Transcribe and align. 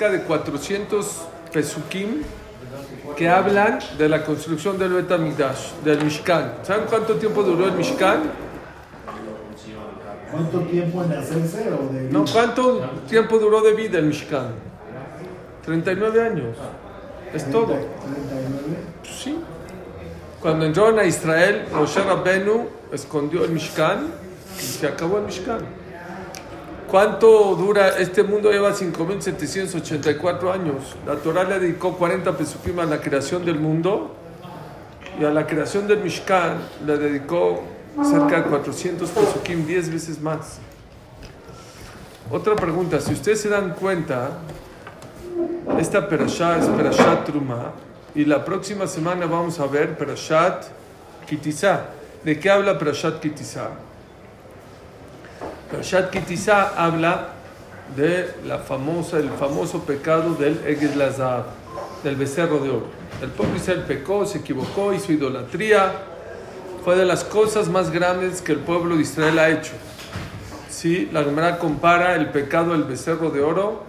cerca 0.00 0.10
de 0.10 0.22
400 0.22 1.06
pesukim 1.52 2.22
que 3.16 3.28
hablan 3.28 3.80
de 3.98 4.08
la 4.08 4.24
construcción 4.24 4.78
del 4.78 4.94
Bet 4.94 5.08
del 5.08 6.04
Mishkan. 6.04 6.54
¿Saben 6.62 6.86
cuánto 6.88 7.16
tiempo 7.16 7.42
duró 7.42 7.66
el 7.66 7.72
Mishkan? 7.72 8.22
¿Cuánto 10.30 10.60
tiempo 10.60 11.04
en 11.04 11.12
hacerse 11.12 11.70
o 11.70 11.92
de 11.92 12.02
No, 12.10 12.24
¿cuánto 12.32 12.80
tiempo 13.08 13.38
duró 13.38 13.60
de 13.60 13.74
vida 13.74 13.98
el 13.98 14.06
Mishkan? 14.06 14.54
39 15.66 16.22
años. 16.22 16.56
Es 17.34 17.50
todo. 17.50 17.66
39. 17.66 17.88
Sí. 19.02 19.38
Cuando 20.40 20.64
entraron 20.64 20.98
a 20.98 21.04
Israel, 21.04 21.66
Moshe 21.74 22.00
Rabbenu 22.02 22.68
escondió 22.90 23.44
el 23.44 23.50
Mishkan 23.50 24.06
y 24.58 24.62
se 24.62 24.86
acabó 24.86 25.18
el 25.18 25.24
Mishkan. 25.24 25.79
¿Cuánto 26.90 27.54
dura? 27.54 27.98
Este 27.98 28.24
mundo 28.24 28.50
lleva 28.50 28.72
5.784 28.72 30.52
años. 30.52 30.96
La 31.06 31.14
Torah 31.14 31.44
le 31.44 31.60
dedicó 31.60 31.96
40 31.96 32.36
pesukim 32.36 32.80
a 32.80 32.84
la 32.84 33.00
creación 33.00 33.44
del 33.44 33.60
mundo 33.60 34.16
y 35.20 35.24
a 35.24 35.30
la 35.30 35.46
creación 35.46 35.86
del 35.86 36.00
Mishkan 36.00 36.58
le 36.84 36.98
dedicó 36.98 37.62
cerca 38.02 38.42
de 38.42 38.42
400 38.42 39.08
pesukim, 39.08 39.64
10 39.68 39.92
veces 39.92 40.20
más. 40.20 40.58
Otra 42.28 42.56
pregunta, 42.56 43.00
si 43.00 43.12
ustedes 43.12 43.40
se 43.40 43.48
dan 43.48 43.74
cuenta, 43.74 44.30
esta 45.78 46.08
perashá 46.08 46.58
es 46.58 46.66
perashat 46.66 47.24
Truma 47.24 47.70
y 48.16 48.24
la 48.24 48.44
próxima 48.44 48.88
semana 48.88 49.26
vamos 49.26 49.60
a 49.60 49.66
ver 49.68 49.96
perashat 49.96 50.64
Kitizá. 51.24 51.84
¿De 52.24 52.40
qué 52.40 52.50
habla 52.50 52.76
perashat 52.76 53.20
Kitizá? 53.20 53.89
Perashat 55.70 56.10
Kitizá 56.10 56.72
habla 56.76 57.28
de 57.96 58.34
la 58.44 58.58
famosa, 58.58 59.18
el 59.18 59.30
famoso 59.30 59.84
pecado 59.84 60.34
del 60.34 60.58
Eged 60.66 60.90
del 62.02 62.16
becerro 62.16 62.58
de 62.58 62.70
oro. 62.70 62.86
El 63.22 63.30
pueblo 63.30 63.56
Israel 63.56 63.84
pecó, 63.86 64.26
se 64.26 64.38
equivocó, 64.38 64.92
hizo 64.92 65.12
idolatría. 65.12 65.92
Fue 66.84 66.96
de 66.96 67.04
las 67.04 67.22
cosas 67.22 67.68
más 67.68 67.90
grandes 67.90 68.42
que 68.42 68.52
el 68.52 68.58
pueblo 68.58 68.96
de 68.96 69.02
Israel 69.02 69.38
ha 69.38 69.48
hecho. 69.50 69.72
Sí, 70.68 71.08
la 71.12 71.22
Gemara 71.22 71.58
compara 71.58 72.16
el 72.16 72.30
pecado 72.30 72.72
del 72.72 72.84
becerro 72.84 73.30
de 73.30 73.40
oro 73.40 73.84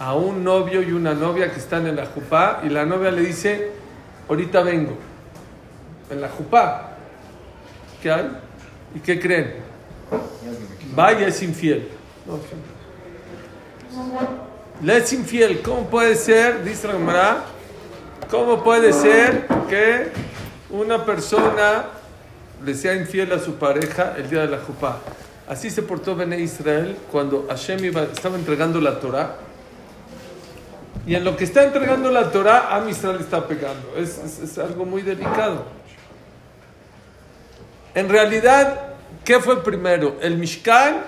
a 0.00 0.14
un 0.14 0.42
novio 0.42 0.82
y 0.82 0.92
una 0.92 1.12
novia 1.12 1.52
que 1.52 1.60
están 1.60 1.86
en 1.86 1.96
la 1.96 2.06
jupá 2.06 2.60
y 2.64 2.70
la 2.70 2.86
novia 2.86 3.10
le 3.10 3.20
dice, 3.20 3.72
ahorita 4.28 4.62
vengo, 4.62 4.96
en 6.10 6.20
la 6.20 6.28
jupá. 6.28 6.96
¿Qué 8.02 8.10
hay? 8.10 8.30
¿Y 8.94 9.00
qué 9.00 9.20
creen? 9.20 9.69
Vaya 10.94 11.26
es 11.28 11.42
infiel. 11.42 11.88
Le 14.82 14.96
es 14.96 15.12
infiel. 15.12 15.62
¿Cómo 15.62 15.86
puede 15.88 16.14
ser, 16.16 16.64
dice 16.64 16.88
la 16.88 16.94
cómo 18.30 18.62
puede 18.62 18.92
ser 18.92 19.46
que 19.68 20.10
una 20.70 21.04
persona 21.04 21.84
le 22.64 22.74
sea 22.74 22.94
infiel 22.94 23.32
a 23.32 23.38
su 23.38 23.54
pareja 23.54 24.14
el 24.16 24.30
día 24.30 24.42
de 24.42 24.48
la 24.48 24.58
jupá? 24.58 24.98
Así 25.48 25.68
se 25.70 25.82
portó 25.82 26.14
Bene 26.14 26.38
Israel 26.38 26.96
cuando 27.10 27.46
Hashem 27.48 27.84
estaba 28.12 28.36
entregando 28.36 28.80
la 28.80 29.00
Torah. 29.00 29.36
Y 31.06 31.14
en 31.14 31.24
lo 31.24 31.36
que 31.36 31.44
está 31.44 31.64
entregando 31.64 32.10
la 32.10 32.30
Torah, 32.30 32.74
a 32.74 32.88
Israel 32.88 33.16
está 33.20 33.46
pegando. 33.46 33.96
Es- 33.96 34.18
es 34.42 34.58
algo 34.58 34.84
muy 34.84 35.02
delicado. 35.02 35.64
En 37.94 38.08
realidad, 38.08 38.89
¿qué 39.24 39.38
fue 39.40 39.62
primero? 39.62 40.16
¿El 40.20 40.36
Mishkan 40.38 41.02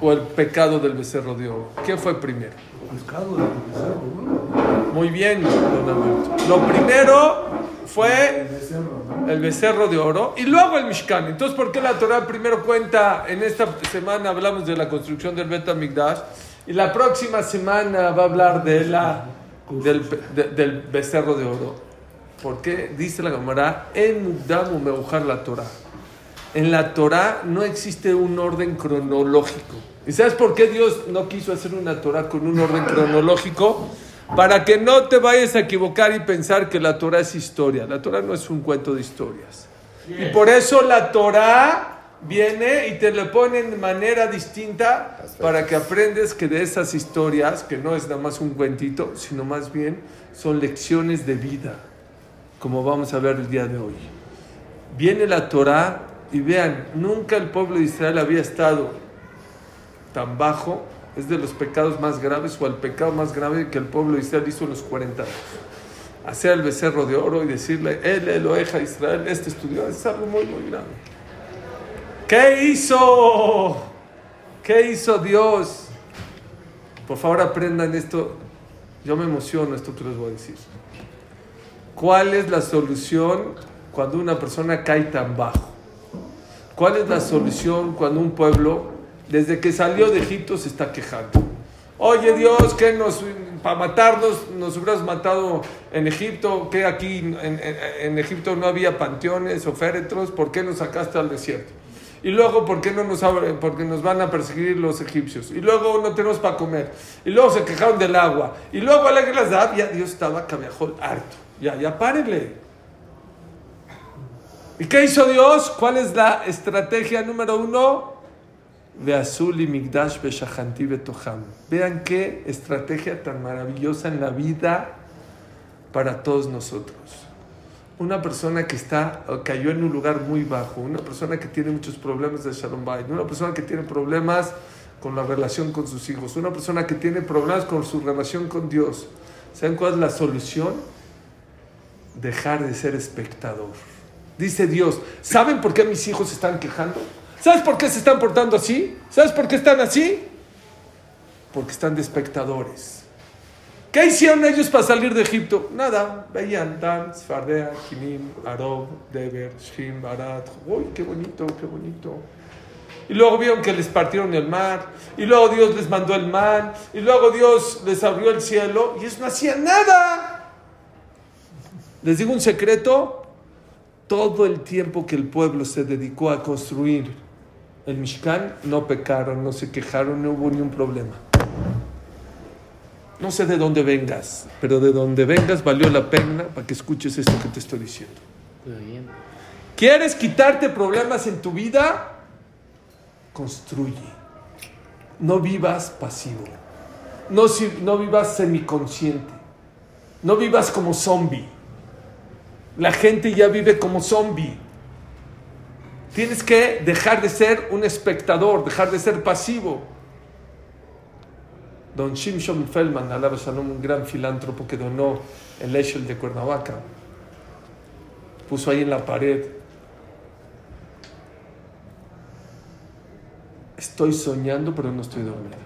o 0.00 0.12
el 0.12 0.20
pecado 0.20 0.78
del 0.78 0.92
becerro 0.92 1.34
de 1.34 1.48
oro? 1.48 1.68
¿Qué 1.84 1.96
fue 1.96 2.20
primero? 2.20 2.52
Pescado 2.92 3.36
de 3.36 3.42
becerro, 3.42 4.02
¿no? 4.14 4.92
Muy 4.92 5.08
bien, 5.08 5.42
don 5.42 5.52
Alberto. 5.90 6.36
Lo 6.48 6.66
primero 6.66 7.46
fue 7.86 8.40
El 8.42 8.48
becerro, 8.48 9.02
¿no? 9.08 9.32
el 9.32 9.40
becerro 9.40 9.88
de 9.88 9.98
oro 9.98 10.34
y 10.36 10.42
luego 10.44 10.78
el 10.78 10.86
Mishkan. 10.86 11.26
Entonces, 11.26 11.56
¿por 11.56 11.72
qué 11.72 11.80
la 11.80 11.94
Torah 11.98 12.26
primero 12.26 12.62
cuenta? 12.64 13.24
En 13.28 13.42
esta 13.42 13.66
semana 13.90 14.30
hablamos 14.30 14.66
de 14.66 14.76
la 14.76 14.88
construcción 14.88 15.34
del 15.34 15.48
Bet 15.48 15.68
HaMikdash 15.68 16.18
y 16.66 16.72
la 16.74 16.92
próxima 16.92 17.42
semana 17.42 18.10
va 18.10 18.22
a 18.22 18.26
hablar 18.26 18.64
de 18.64 18.84
la, 18.84 19.24
del, 19.70 20.08
de- 20.34 20.44
del 20.50 20.82
becerro 20.82 21.34
de 21.34 21.44
oro. 21.44 21.85
Porque 22.42 22.92
dice 22.96 23.22
la 23.22 23.30
Gemara, 23.30 23.88
en 23.94 24.24
Mudam 24.24 24.82
Meujar 24.82 25.22
la 25.22 25.42
Torah. 25.42 25.66
En 26.54 26.70
la 26.70 26.94
Torah 26.94 27.42
no 27.44 27.62
existe 27.62 28.14
un 28.14 28.38
orden 28.38 28.76
cronológico. 28.76 29.76
¿Y 30.06 30.12
sabes 30.12 30.34
por 30.34 30.54
qué 30.54 30.68
Dios 30.68 31.08
no 31.08 31.28
quiso 31.28 31.52
hacer 31.52 31.74
una 31.74 32.00
Torah 32.00 32.28
con 32.28 32.46
un 32.46 32.58
orden 32.58 32.84
cronológico? 32.84 33.88
Para 34.34 34.64
que 34.64 34.78
no 34.78 35.04
te 35.04 35.18
vayas 35.18 35.54
a 35.54 35.60
equivocar 35.60 36.14
y 36.14 36.20
pensar 36.20 36.68
que 36.68 36.80
la 36.80 36.98
Torah 36.98 37.20
es 37.20 37.34
historia. 37.34 37.86
La 37.86 38.02
Torah 38.02 38.22
no 38.22 38.34
es 38.34 38.48
un 38.50 38.60
cuento 38.60 38.94
de 38.94 39.00
historias. 39.00 39.68
Y 40.08 40.26
por 40.26 40.48
eso 40.48 40.82
la 40.82 41.10
Torah 41.10 41.96
viene 42.22 42.88
y 42.88 42.98
te 42.98 43.10
le 43.10 43.26
pone 43.26 43.62
de 43.62 43.76
manera 43.76 44.26
distinta 44.26 45.18
para 45.40 45.66
que 45.66 45.76
aprendes 45.76 46.34
que 46.34 46.48
de 46.48 46.62
esas 46.62 46.94
historias, 46.94 47.62
que 47.62 47.76
no 47.76 47.94
es 47.94 48.04
nada 48.08 48.20
más 48.20 48.40
un 48.40 48.50
cuentito, 48.50 49.12
sino 49.16 49.44
más 49.44 49.72
bien 49.72 50.00
son 50.34 50.60
lecciones 50.60 51.26
de 51.26 51.34
vida, 51.34 51.78
como 52.66 52.82
vamos 52.82 53.14
a 53.14 53.20
ver 53.20 53.36
el 53.36 53.48
día 53.48 53.68
de 53.68 53.78
hoy. 53.78 53.94
Viene 54.98 55.28
la 55.28 55.48
Torah 55.48 56.00
y 56.32 56.40
vean, 56.40 56.88
nunca 56.96 57.36
el 57.36 57.50
pueblo 57.50 57.76
de 57.76 57.84
Israel 57.84 58.18
había 58.18 58.40
estado 58.40 58.90
tan 60.12 60.36
bajo, 60.36 60.82
es 61.16 61.28
de 61.28 61.38
los 61.38 61.52
pecados 61.52 62.00
más 62.00 62.20
graves 62.20 62.58
o 62.60 62.66
el 62.66 62.74
pecado 62.74 63.12
más 63.12 63.32
grave 63.32 63.70
que 63.70 63.78
el 63.78 63.84
pueblo 63.84 64.14
de 64.14 64.22
Israel 64.22 64.42
hizo 64.48 64.64
en 64.64 64.70
los 64.70 64.82
40 64.82 65.22
años. 65.22 65.34
Hacer 66.26 66.54
el 66.54 66.62
becerro 66.62 67.06
de 67.06 67.14
oro 67.14 67.44
y 67.44 67.46
decirle, 67.46 68.00
él, 68.02 68.28
Eloheja 68.28 68.80
Israel, 68.80 69.28
este 69.28 69.50
estudió, 69.50 69.86
es 69.86 70.04
algo 70.04 70.26
muy, 70.26 70.44
muy 70.44 70.68
grave. 70.68 70.86
¿Qué 72.26 72.64
hizo? 72.64 73.76
¿Qué 74.64 74.90
hizo 74.90 75.18
Dios? 75.18 75.86
Por 77.06 77.16
favor 77.16 77.42
aprendan 77.42 77.94
esto. 77.94 78.34
Yo 79.04 79.16
me 79.16 79.22
emociono 79.22 79.76
esto 79.76 79.94
que 79.94 80.02
les 80.02 80.16
voy 80.16 80.30
a 80.30 80.32
decir. 80.32 80.56
¿Cuál 81.96 82.34
es 82.34 82.50
la 82.50 82.60
solución 82.60 83.54
cuando 83.90 84.18
una 84.18 84.38
persona 84.38 84.84
cae 84.84 85.04
tan 85.04 85.34
bajo? 85.34 85.70
¿Cuál 86.74 86.98
es 86.98 87.08
la 87.08 87.20
solución 87.20 87.94
cuando 87.94 88.20
un 88.20 88.32
pueblo, 88.32 88.90
desde 89.30 89.60
que 89.60 89.72
salió 89.72 90.10
de 90.10 90.18
Egipto, 90.18 90.58
se 90.58 90.68
está 90.68 90.92
quejando? 90.92 91.42
Oye 91.96 92.34
Dios, 92.34 92.74
que 92.74 92.92
nos 92.92 93.24
para 93.62 93.78
matarnos 93.78 94.50
nos 94.58 94.76
hubieras 94.76 95.02
matado 95.04 95.62
en 95.90 96.06
Egipto, 96.06 96.68
que 96.68 96.84
aquí 96.84 97.34
en, 97.40 98.18
Egipto 98.18 98.56
no 98.56 98.66
había 98.66 98.98
panteones 98.98 99.66
o 99.66 99.72
féretros, 99.72 100.30
¿por 100.30 100.52
qué 100.52 100.62
nos 100.62 100.76
sacaste 100.76 101.18
al 101.18 101.30
desierto? 101.30 101.72
Y 102.22 102.28
luego, 102.28 102.66
¿por 102.66 102.82
qué 102.82 102.90
no 102.90 103.04
nos? 103.04 103.20
Porque 103.58 103.84
nos 103.84 104.02
van 104.02 104.20
a 104.20 104.30
perseguir 104.30 104.76
los 104.76 105.00
egipcios. 105.00 105.50
Y 105.50 105.62
luego 105.62 105.98
no 106.02 106.14
tenemos 106.14 106.38
para 106.40 106.58
comer. 106.58 106.92
Y 107.24 107.30
luego 107.30 107.50
se 107.50 107.64
quejaron 107.64 107.98
del 107.98 108.16
agua. 108.16 108.54
Y 108.70 108.80
luego 108.80 109.10
la 109.10 109.22
guerra 109.22 109.48
ya 109.48 109.86
Dios 109.86 110.10
estaba 110.10 110.46
cabejol 110.46 110.94
harto. 111.00 111.45
Ya, 111.60 111.76
ya 111.76 111.98
párele. 111.98 112.66
¿Y 114.78 114.84
qué 114.84 115.04
hizo 115.04 115.24
Dios? 115.26 115.70
¿Cuál 115.78 115.96
es 115.96 116.14
la 116.14 116.44
estrategia 116.46 117.22
número 117.22 117.56
uno? 117.56 118.16
De 119.02 119.14
Azul 119.14 119.60
y 119.60 119.66
Migdash 119.66 120.20
Beshahanti 120.20 120.84
Betoham. 120.84 121.44
Vean 121.70 122.02
qué 122.04 122.44
estrategia 122.46 123.22
tan 123.22 123.42
maravillosa 123.42 124.08
en 124.08 124.20
la 124.20 124.30
vida 124.30 124.96
para 125.92 126.22
todos 126.22 126.48
nosotros. 126.48 126.96
Una 127.98 128.20
persona 128.20 128.66
que 128.66 128.76
está, 128.76 129.24
cayó 129.44 129.70
en 129.70 129.82
un 129.82 129.90
lugar 129.90 130.20
muy 130.20 130.44
bajo, 130.44 130.82
una 130.82 130.98
persona 130.98 131.38
que 131.40 131.48
tiene 131.48 131.70
muchos 131.70 131.96
problemas 131.96 132.44
de 132.44 132.52
Shalom 132.52 132.84
Bayit, 132.84 133.08
una 133.08 133.26
persona 133.26 133.54
que 133.54 133.62
tiene 133.62 133.82
problemas 133.82 134.52
con 135.00 135.16
la 135.16 135.22
relación 135.22 135.72
con 135.72 135.86
sus 135.86 136.06
hijos, 136.10 136.36
una 136.36 136.52
persona 136.52 136.86
que 136.86 136.94
tiene 136.94 137.22
problemas 137.22 137.64
con 137.64 137.82
su 137.84 138.00
relación 138.00 138.48
con 138.48 138.68
Dios. 138.68 139.06
¿Saben 139.54 139.76
cuál 139.76 139.94
es 139.94 139.98
la 139.98 140.10
solución? 140.10 140.74
Dejar 142.20 142.66
de 142.66 142.74
ser 142.74 142.94
espectador. 142.94 143.70
Dice 144.38 144.66
Dios, 144.66 145.00
¿saben 145.22 145.60
por 145.60 145.72
qué 145.72 145.84
mis 145.84 146.06
hijos 146.08 146.28
se 146.28 146.34
están 146.34 146.58
quejando? 146.58 147.00
¿Sabes 147.40 147.62
por 147.62 147.78
qué 147.78 147.88
se 147.88 147.98
están 147.98 148.18
portando 148.18 148.56
así? 148.56 148.96
¿Sabes 149.10 149.32
por 149.32 149.48
qué 149.48 149.56
están 149.56 149.80
así? 149.80 150.20
Porque 151.52 151.72
están 151.72 151.94
de 151.94 152.02
espectadores. 152.02 153.02
¿Qué 153.92 154.04
hicieron 154.04 154.44
ellos 154.44 154.68
para 154.68 154.84
salir 154.84 155.14
de 155.14 155.22
Egipto? 155.22 155.70
Nada, 155.72 156.26
veían 156.32 156.78
Dan, 156.78 157.14
Sfardea, 157.14 157.70
Kimim, 157.88 158.30
Arob, 158.44 158.88
Deber, 159.10 159.52
Shim, 159.58 160.02
Barat. 160.02 160.46
¡Uy, 160.66 160.88
qué 160.94 161.02
bonito, 161.02 161.46
qué 161.58 161.64
bonito! 161.64 162.18
Y 163.08 163.14
luego 163.14 163.38
vieron 163.38 163.62
que 163.62 163.72
les 163.72 163.86
partieron 163.86 164.34
el 164.34 164.48
mar, 164.48 164.84
y 165.16 165.24
luego 165.24 165.48
Dios 165.48 165.74
les 165.74 165.88
mandó 165.88 166.14
el 166.14 166.26
man, 166.26 166.72
y 166.92 167.00
luego 167.00 167.30
Dios 167.30 167.82
les 167.86 168.04
abrió 168.04 168.32
el 168.32 168.42
cielo, 168.42 168.96
y 168.98 169.04
ellos 169.04 169.18
no 169.18 169.26
hacían 169.26 169.64
nada. 169.64 170.35
Les 172.06 172.18
digo 172.18 172.32
un 172.32 172.40
secreto, 172.40 173.26
todo 174.06 174.46
el 174.46 174.60
tiempo 174.60 175.06
que 175.06 175.16
el 175.16 175.24
pueblo 175.24 175.64
se 175.64 175.82
dedicó 175.82 176.30
a 176.30 176.40
construir 176.40 177.12
el 177.84 177.98
Mishkan 177.98 178.54
no 178.62 178.86
pecaron, 178.86 179.42
no 179.42 179.50
se 179.50 179.72
quejaron, 179.72 180.22
no 180.22 180.30
hubo 180.30 180.48
ni 180.48 180.60
un 180.60 180.70
problema. 180.70 181.14
No 183.18 183.32
sé 183.32 183.44
de 183.46 183.58
dónde 183.58 183.82
vengas, 183.82 184.46
pero 184.60 184.78
de 184.78 184.92
dónde 184.92 185.24
vengas 185.24 185.64
valió 185.64 185.90
la 185.90 186.08
pena 186.08 186.44
para 186.44 186.64
que 186.64 186.74
escuches 186.74 187.18
esto 187.18 187.32
que 187.42 187.48
te 187.48 187.58
estoy 187.58 187.80
diciendo. 187.80 188.14
¿Quieres 189.74 190.14
quitarte 190.14 190.68
problemas 190.68 191.26
en 191.26 191.42
tu 191.42 191.50
vida? 191.50 192.12
Construye. 193.32 194.14
No 195.18 195.40
vivas 195.40 195.90
pasivo. 195.90 196.44
No, 197.30 197.46
no 197.82 197.98
vivas 197.98 198.36
semiconsciente. 198.36 199.34
No 200.22 200.36
vivas 200.36 200.70
como 200.70 200.94
zombie. 200.94 201.55
La 202.78 202.92
gente 202.92 203.32
ya 203.32 203.48
vive 203.48 203.78
como 203.78 204.00
zombie. 204.00 204.56
Tienes 206.14 206.42
que 206.42 206.80
dejar 206.84 207.20
de 207.22 207.28
ser 207.28 207.68
un 207.70 207.84
espectador, 207.84 208.64
dejar 208.64 208.90
de 208.90 208.98
ser 208.98 209.22
pasivo. 209.22 209.82
Don 211.94 212.12
Shimshon 212.14 212.68
Feldman, 212.68 213.10
alaba 213.10 213.36
Shalom, 213.36 213.70
un 213.70 213.82
gran 213.82 214.06
filántropo 214.06 214.66
que 214.66 214.76
donó 214.76 215.20
el 215.60 215.74
Eshel 215.74 216.06
de 216.06 216.16
Cuernavaca, 216.16 216.74
puso 218.48 218.70
ahí 218.70 218.82
en 218.82 218.90
la 218.90 219.04
pared, 219.04 219.46
estoy 223.76 224.12
soñando 224.12 224.74
pero 224.74 224.92
no 224.92 225.00
estoy 225.00 225.22
dormido. 225.22 225.56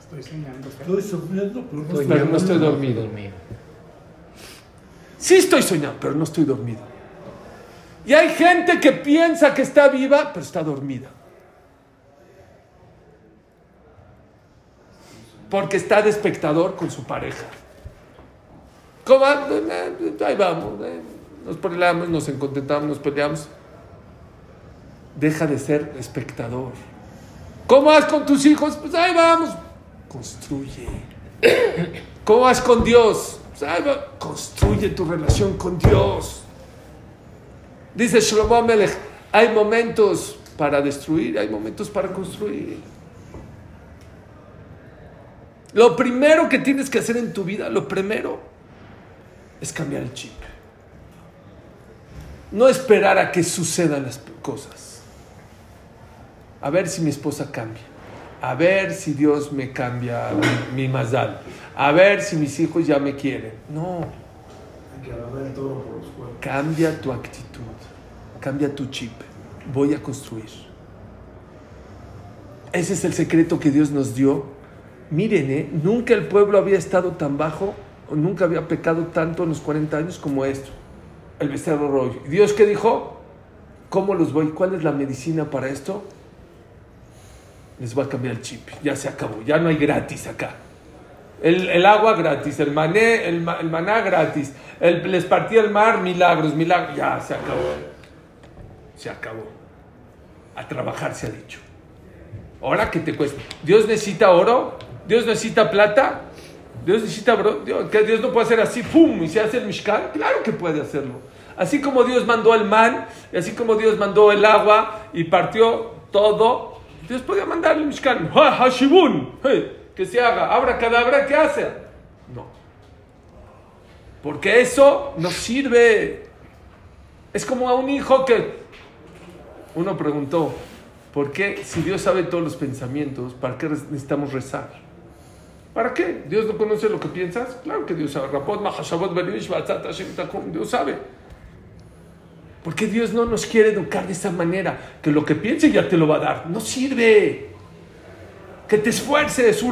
Estoy 0.00 0.22
soñando. 0.22 0.68
¿qué? 0.68 0.82
Estoy 0.82 1.02
soñando, 1.02 1.64
pero 1.70 1.82
no 1.82 2.08
Pero 2.08 2.24
no 2.24 2.36
estoy 2.36 2.58
dormido. 2.58 3.02
Sí 5.20 5.36
estoy 5.36 5.62
soñando, 5.62 5.98
pero 6.00 6.14
no 6.14 6.24
estoy 6.24 6.44
dormido. 6.44 6.80
Y 8.06 8.14
hay 8.14 8.30
gente 8.30 8.80
que 8.80 8.92
piensa 8.92 9.52
que 9.54 9.60
está 9.62 9.88
viva, 9.88 10.30
pero 10.32 10.44
está 10.44 10.62
dormida. 10.62 11.08
Porque 15.50 15.76
está 15.76 16.00
de 16.00 16.10
espectador 16.10 16.76
con 16.76 16.90
su 16.90 17.04
pareja. 17.04 17.44
¿Cómo? 19.04 19.26
Eh, 19.26 20.16
Ahí 20.24 20.36
vamos. 20.36 20.80
eh, 20.84 21.00
Nos 21.44 21.56
peleamos, 21.56 22.08
nos 22.08 22.28
encontentamos, 22.28 22.88
nos 22.88 22.98
peleamos. 22.98 23.48
Deja 25.16 25.46
de 25.46 25.58
ser 25.58 25.94
espectador. 25.98 26.72
¿Cómo 27.66 27.86
vas 27.86 28.06
con 28.06 28.24
tus 28.24 28.46
hijos? 28.46 28.76
Pues 28.76 28.94
ahí 28.94 29.14
vamos. 29.14 29.50
Construye. 30.08 30.88
¿Cómo 32.24 32.40
vas 32.42 32.60
con 32.60 32.84
Dios? 32.84 33.39
Construye 34.18 34.90
tu 34.90 35.04
relación 35.04 35.56
con 35.56 35.78
Dios. 35.78 36.42
Dice 37.94 38.20
Shlomo 38.20 38.54
Amelech, 38.54 38.96
hay 39.32 39.48
momentos 39.48 40.38
para 40.56 40.80
destruir, 40.80 41.38
hay 41.38 41.48
momentos 41.48 41.90
para 41.90 42.12
construir. 42.12 42.78
Lo 45.72 45.94
primero 45.96 46.48
que 46.48 46.58
tienes 46.58 46.90
que 46.90 46.98
hacer 46.98 47.16
en 47.16 47.32
tu 47.32 47.44
vida, 47.44 47.68
lo 47.68 47.86
primero, 47.86 48.40
es 49.60 49.72
cambiar 49.72 50.02
el 50.02 50.14
chip. 50.14 50.32
No 52.50 52.68
esperar 52.68 53.18
a 53.18 53.30
que 53.30 53.44
sucedan 53.44 54.04
las 54.04 54.20
cosas. 54.42 55.02
A 56.60 56.70
ver 56.70 56.88
si 56.88 57.00
mi 57.00 57.10
esposa 57.10 57.50
cambia. 57.52 57.89
A 58.42 58.54
ver 58.54 58.92
si 58.94 59.12
Dios 59.12 59.52
me 59.52 59.70
cambia 59.72 60.30
mi, 60.74 60.88
mazal. 60.88 61.40
A 61.76 61.92
ver 61.92 62.22
si 62.22 62.36
mis 62.36 62.58
hijos 62.58 62.86
ya 62.86 62.98
me 62.98 63.14
quieren. 63.14 63.52
No. 63.68 64.06
Cambia 66.40 66.98
tu 67.00 67.12
actitud, 67.12 67.60
cambia 68.40 68.74
tu 68.74 68.86
chip. 68.86 69.12
Voy 69.72 69.92
a 69.94 70.02
construir. 70.02 70.48
Ese 72.72 72.94
es 72.94 73.04
el 73.04 73.12
secreto 73.12 73.58
que 73.58 73.70
Dios 73.70 73.90
nos 73.90 74.14
dio. 74.14 74.44
Miren, 75.10 75.50
¿eh? 75.50 75.68
nunca 75.82 76.14
el 76.14 76.26
pueblo 76.28 76.56
había 76.56 76.78
estado 76.78 77.12
tan 77.12 77.36
bajo, 77.36 77.74
o 78.10 78.14
nunca 78.14 78.44
había 78.44 78.68
pecado 78.68 79.08
tanto 79.08 79.42
en 79.42 79.50
los 79.50 79.60
40 79.60 79.96
años 79.96 80.18
como 80.18 80.44
esto. 80.44 80.70
El 81.40 81.48
becerro 81.48 81.90
rojo. 81.90 82.16
¿Dios 82.28 82.52
qué 82.52 82.64
dijo? 82.64 83.20
¿Cómo 83.90 84.14
los 84.14 84.32
voy? 84.32 84.48
¿Cuál 84.50 84.74
es 84.74 84.84
la 84.84 84.92
medicina 84.92 85.50
para 85.50 85.68
esto? 85.68 86.04
Les 87.80 87.94
voy 87.94 88.04
a 88.04 88.08
cambiar 88.08 88.34
el 88.36 88.42
chip. 88.42 88.68
Ya 88.82 88.94
se 88.94 89.08
acabó. 89.08 89.42
Ya 89.44 89.58
no 89.58 89.68
hay 89.68 89.76
gratis 89.76 90.26
acá. 90.26 90.50
El, 91.42 91.70
el 91.70 91.86
agua 91.86 92.14
gratis, 92.14 92.60
el 92.60 92.70
mané, 92.72 93.26
el, 93.26 93.40
ma- 93.40 93.56
el 93.60 93.70
maná 93.70 94.02
gratis, 94.02 94.52
les 94.80 95.24
partía 95.24 95.62
el 95.62 95.70
mar, 95.70 96.02
milagros, 96.02 96.54
milagros, 96.54 96.94
ya 96.96 97.18
se 97.20 97.32
acabó. 97.32 97.74
Se 98.94 99.08
acabó. 99.08 99.46
A 100.54 100.68
trabajar 100.68 101.14
se 101.14 101.26
ha 101.28 101.30
dicho. 101.30 101.58
Ahora 102.60 102.90
que 102.90 103.00
te 103.00 103.16
cuesta. 103.16 103.40
Dios 103.62 103.88
necesita 103.88 104.30
oro, 104.32 104.78
Dios 105.06 105.24
necesita 105.24 105.70
plata, 105.70 106.20
Dios 106.84 107.00
necesita 107.02 107.34
bro, 107.36 107.60
Dios, 107.64 107.88
que 107.88 108.02
Dios 108.02 108.20
no 108.20 108.30
puede 108.32 108.44
hacer 108.44 108.60
así, 108.60 108.82
¡pum! 108.82 109.22
y 109.22 109.28
se 109.28 109.40
hace 109.40 109.56
el 109.58 109.66
Mishkan. 109.66 110.10
Claro 110.12 110.42
que 110.42 110.52
puede 110.52 110.82
hacerlo. 110.82 111.14
Así 111.56 111.80
como 111.80 112.04
Dios 112.04 112.26
mandó 112.26 112.54
el 112.54 112.64
man, 112.64 113.06
y 113.32 113.38
así 113.38 113.52
como 113.52 113.76
Dios 113.76 113.96
mandó 113.96 114.30
el 114.30 114.44
agua 114.44 115.06
y 115.14 115.24
partió 115.24 115.92
todo, 116.12 116.69
Dios 117.10 117.22
podía 117.22 117.44
mandar 117.44 117.76
el 117.76 117.86
Mishkan. 117.86 118.30
¡Ha, 118.32 118.52
Hashibun! 118.52 119.40
Que 119.96 120.06
se 120.06 120.20
haga. 120.20 120.54
Abra 120.54 120.78
cadabra, 120.78 121.26
¿qué 121.26 121.34
hace? 121.34 121.66
No. 122.32 122.46
Porque 124.22 124.60
eso 124.60 125.14
no 125.16 125.28
sirve. 125.28 126.28
Es 127.32 127.44
como 127.44 127.68
a 127.68 127.74
un 127.74 127.90
hijo 127.90 128.24
que 128.24 128.60
uno 129.74 129.96
preguntó, 129.96 130.54
¿por 131.12 131.32
qué 131.32 131.64
si 131.64 131.82
Dios 131.82 132.00
sabe 132.00 132.22
todos 132.22 132.44
los 132.44 132.54
pensamientos, 132.54 133.34
para 133.34 133.58
qué 133.58 133.68
necesitamos 133.68 134.32
rezar? 134.32 134.70
¿Para 135.74 135.92
qué? 135.92 136.22
¿Dios 136.28 136.46
no 136.46 136.56
conoce 136.56 136.88
lo 136.88 137.00
que 137.00 137.08
piensas? 137.08 137.56
Claro 137.64 137.86
que 137.86 137.94
Dios 137.94 138.12
sabe. 138.12 138.28
Dios 140.52 140.70
sabe. 140.70 140.98
¿Por 142.62 142.74
qué 142.74 142.86
Dios 142.86 143.12
no 143.12 143.24
nos 143.24 143.46
quiere 143.46 143.70
educar 143.70 144.06
de 144.06 144.12
esa 144.12 144.30
manera? 144.30 144.78
Que 145.02 145.10
lo 145.10 145.24
que 145.24 145.34
piense 145.34 145.70
ya 145.70 145.88
te 145.88 145.96
lo 145.96 146.06
va 146.06 146.16
a 146.16 146.20
dar. 146.20 146.46
No 146.48 146.60
sirve. 146.60 147.48
Que 148.68 148.78
te 148.78 148.90
esfuerces, 148.90 149.64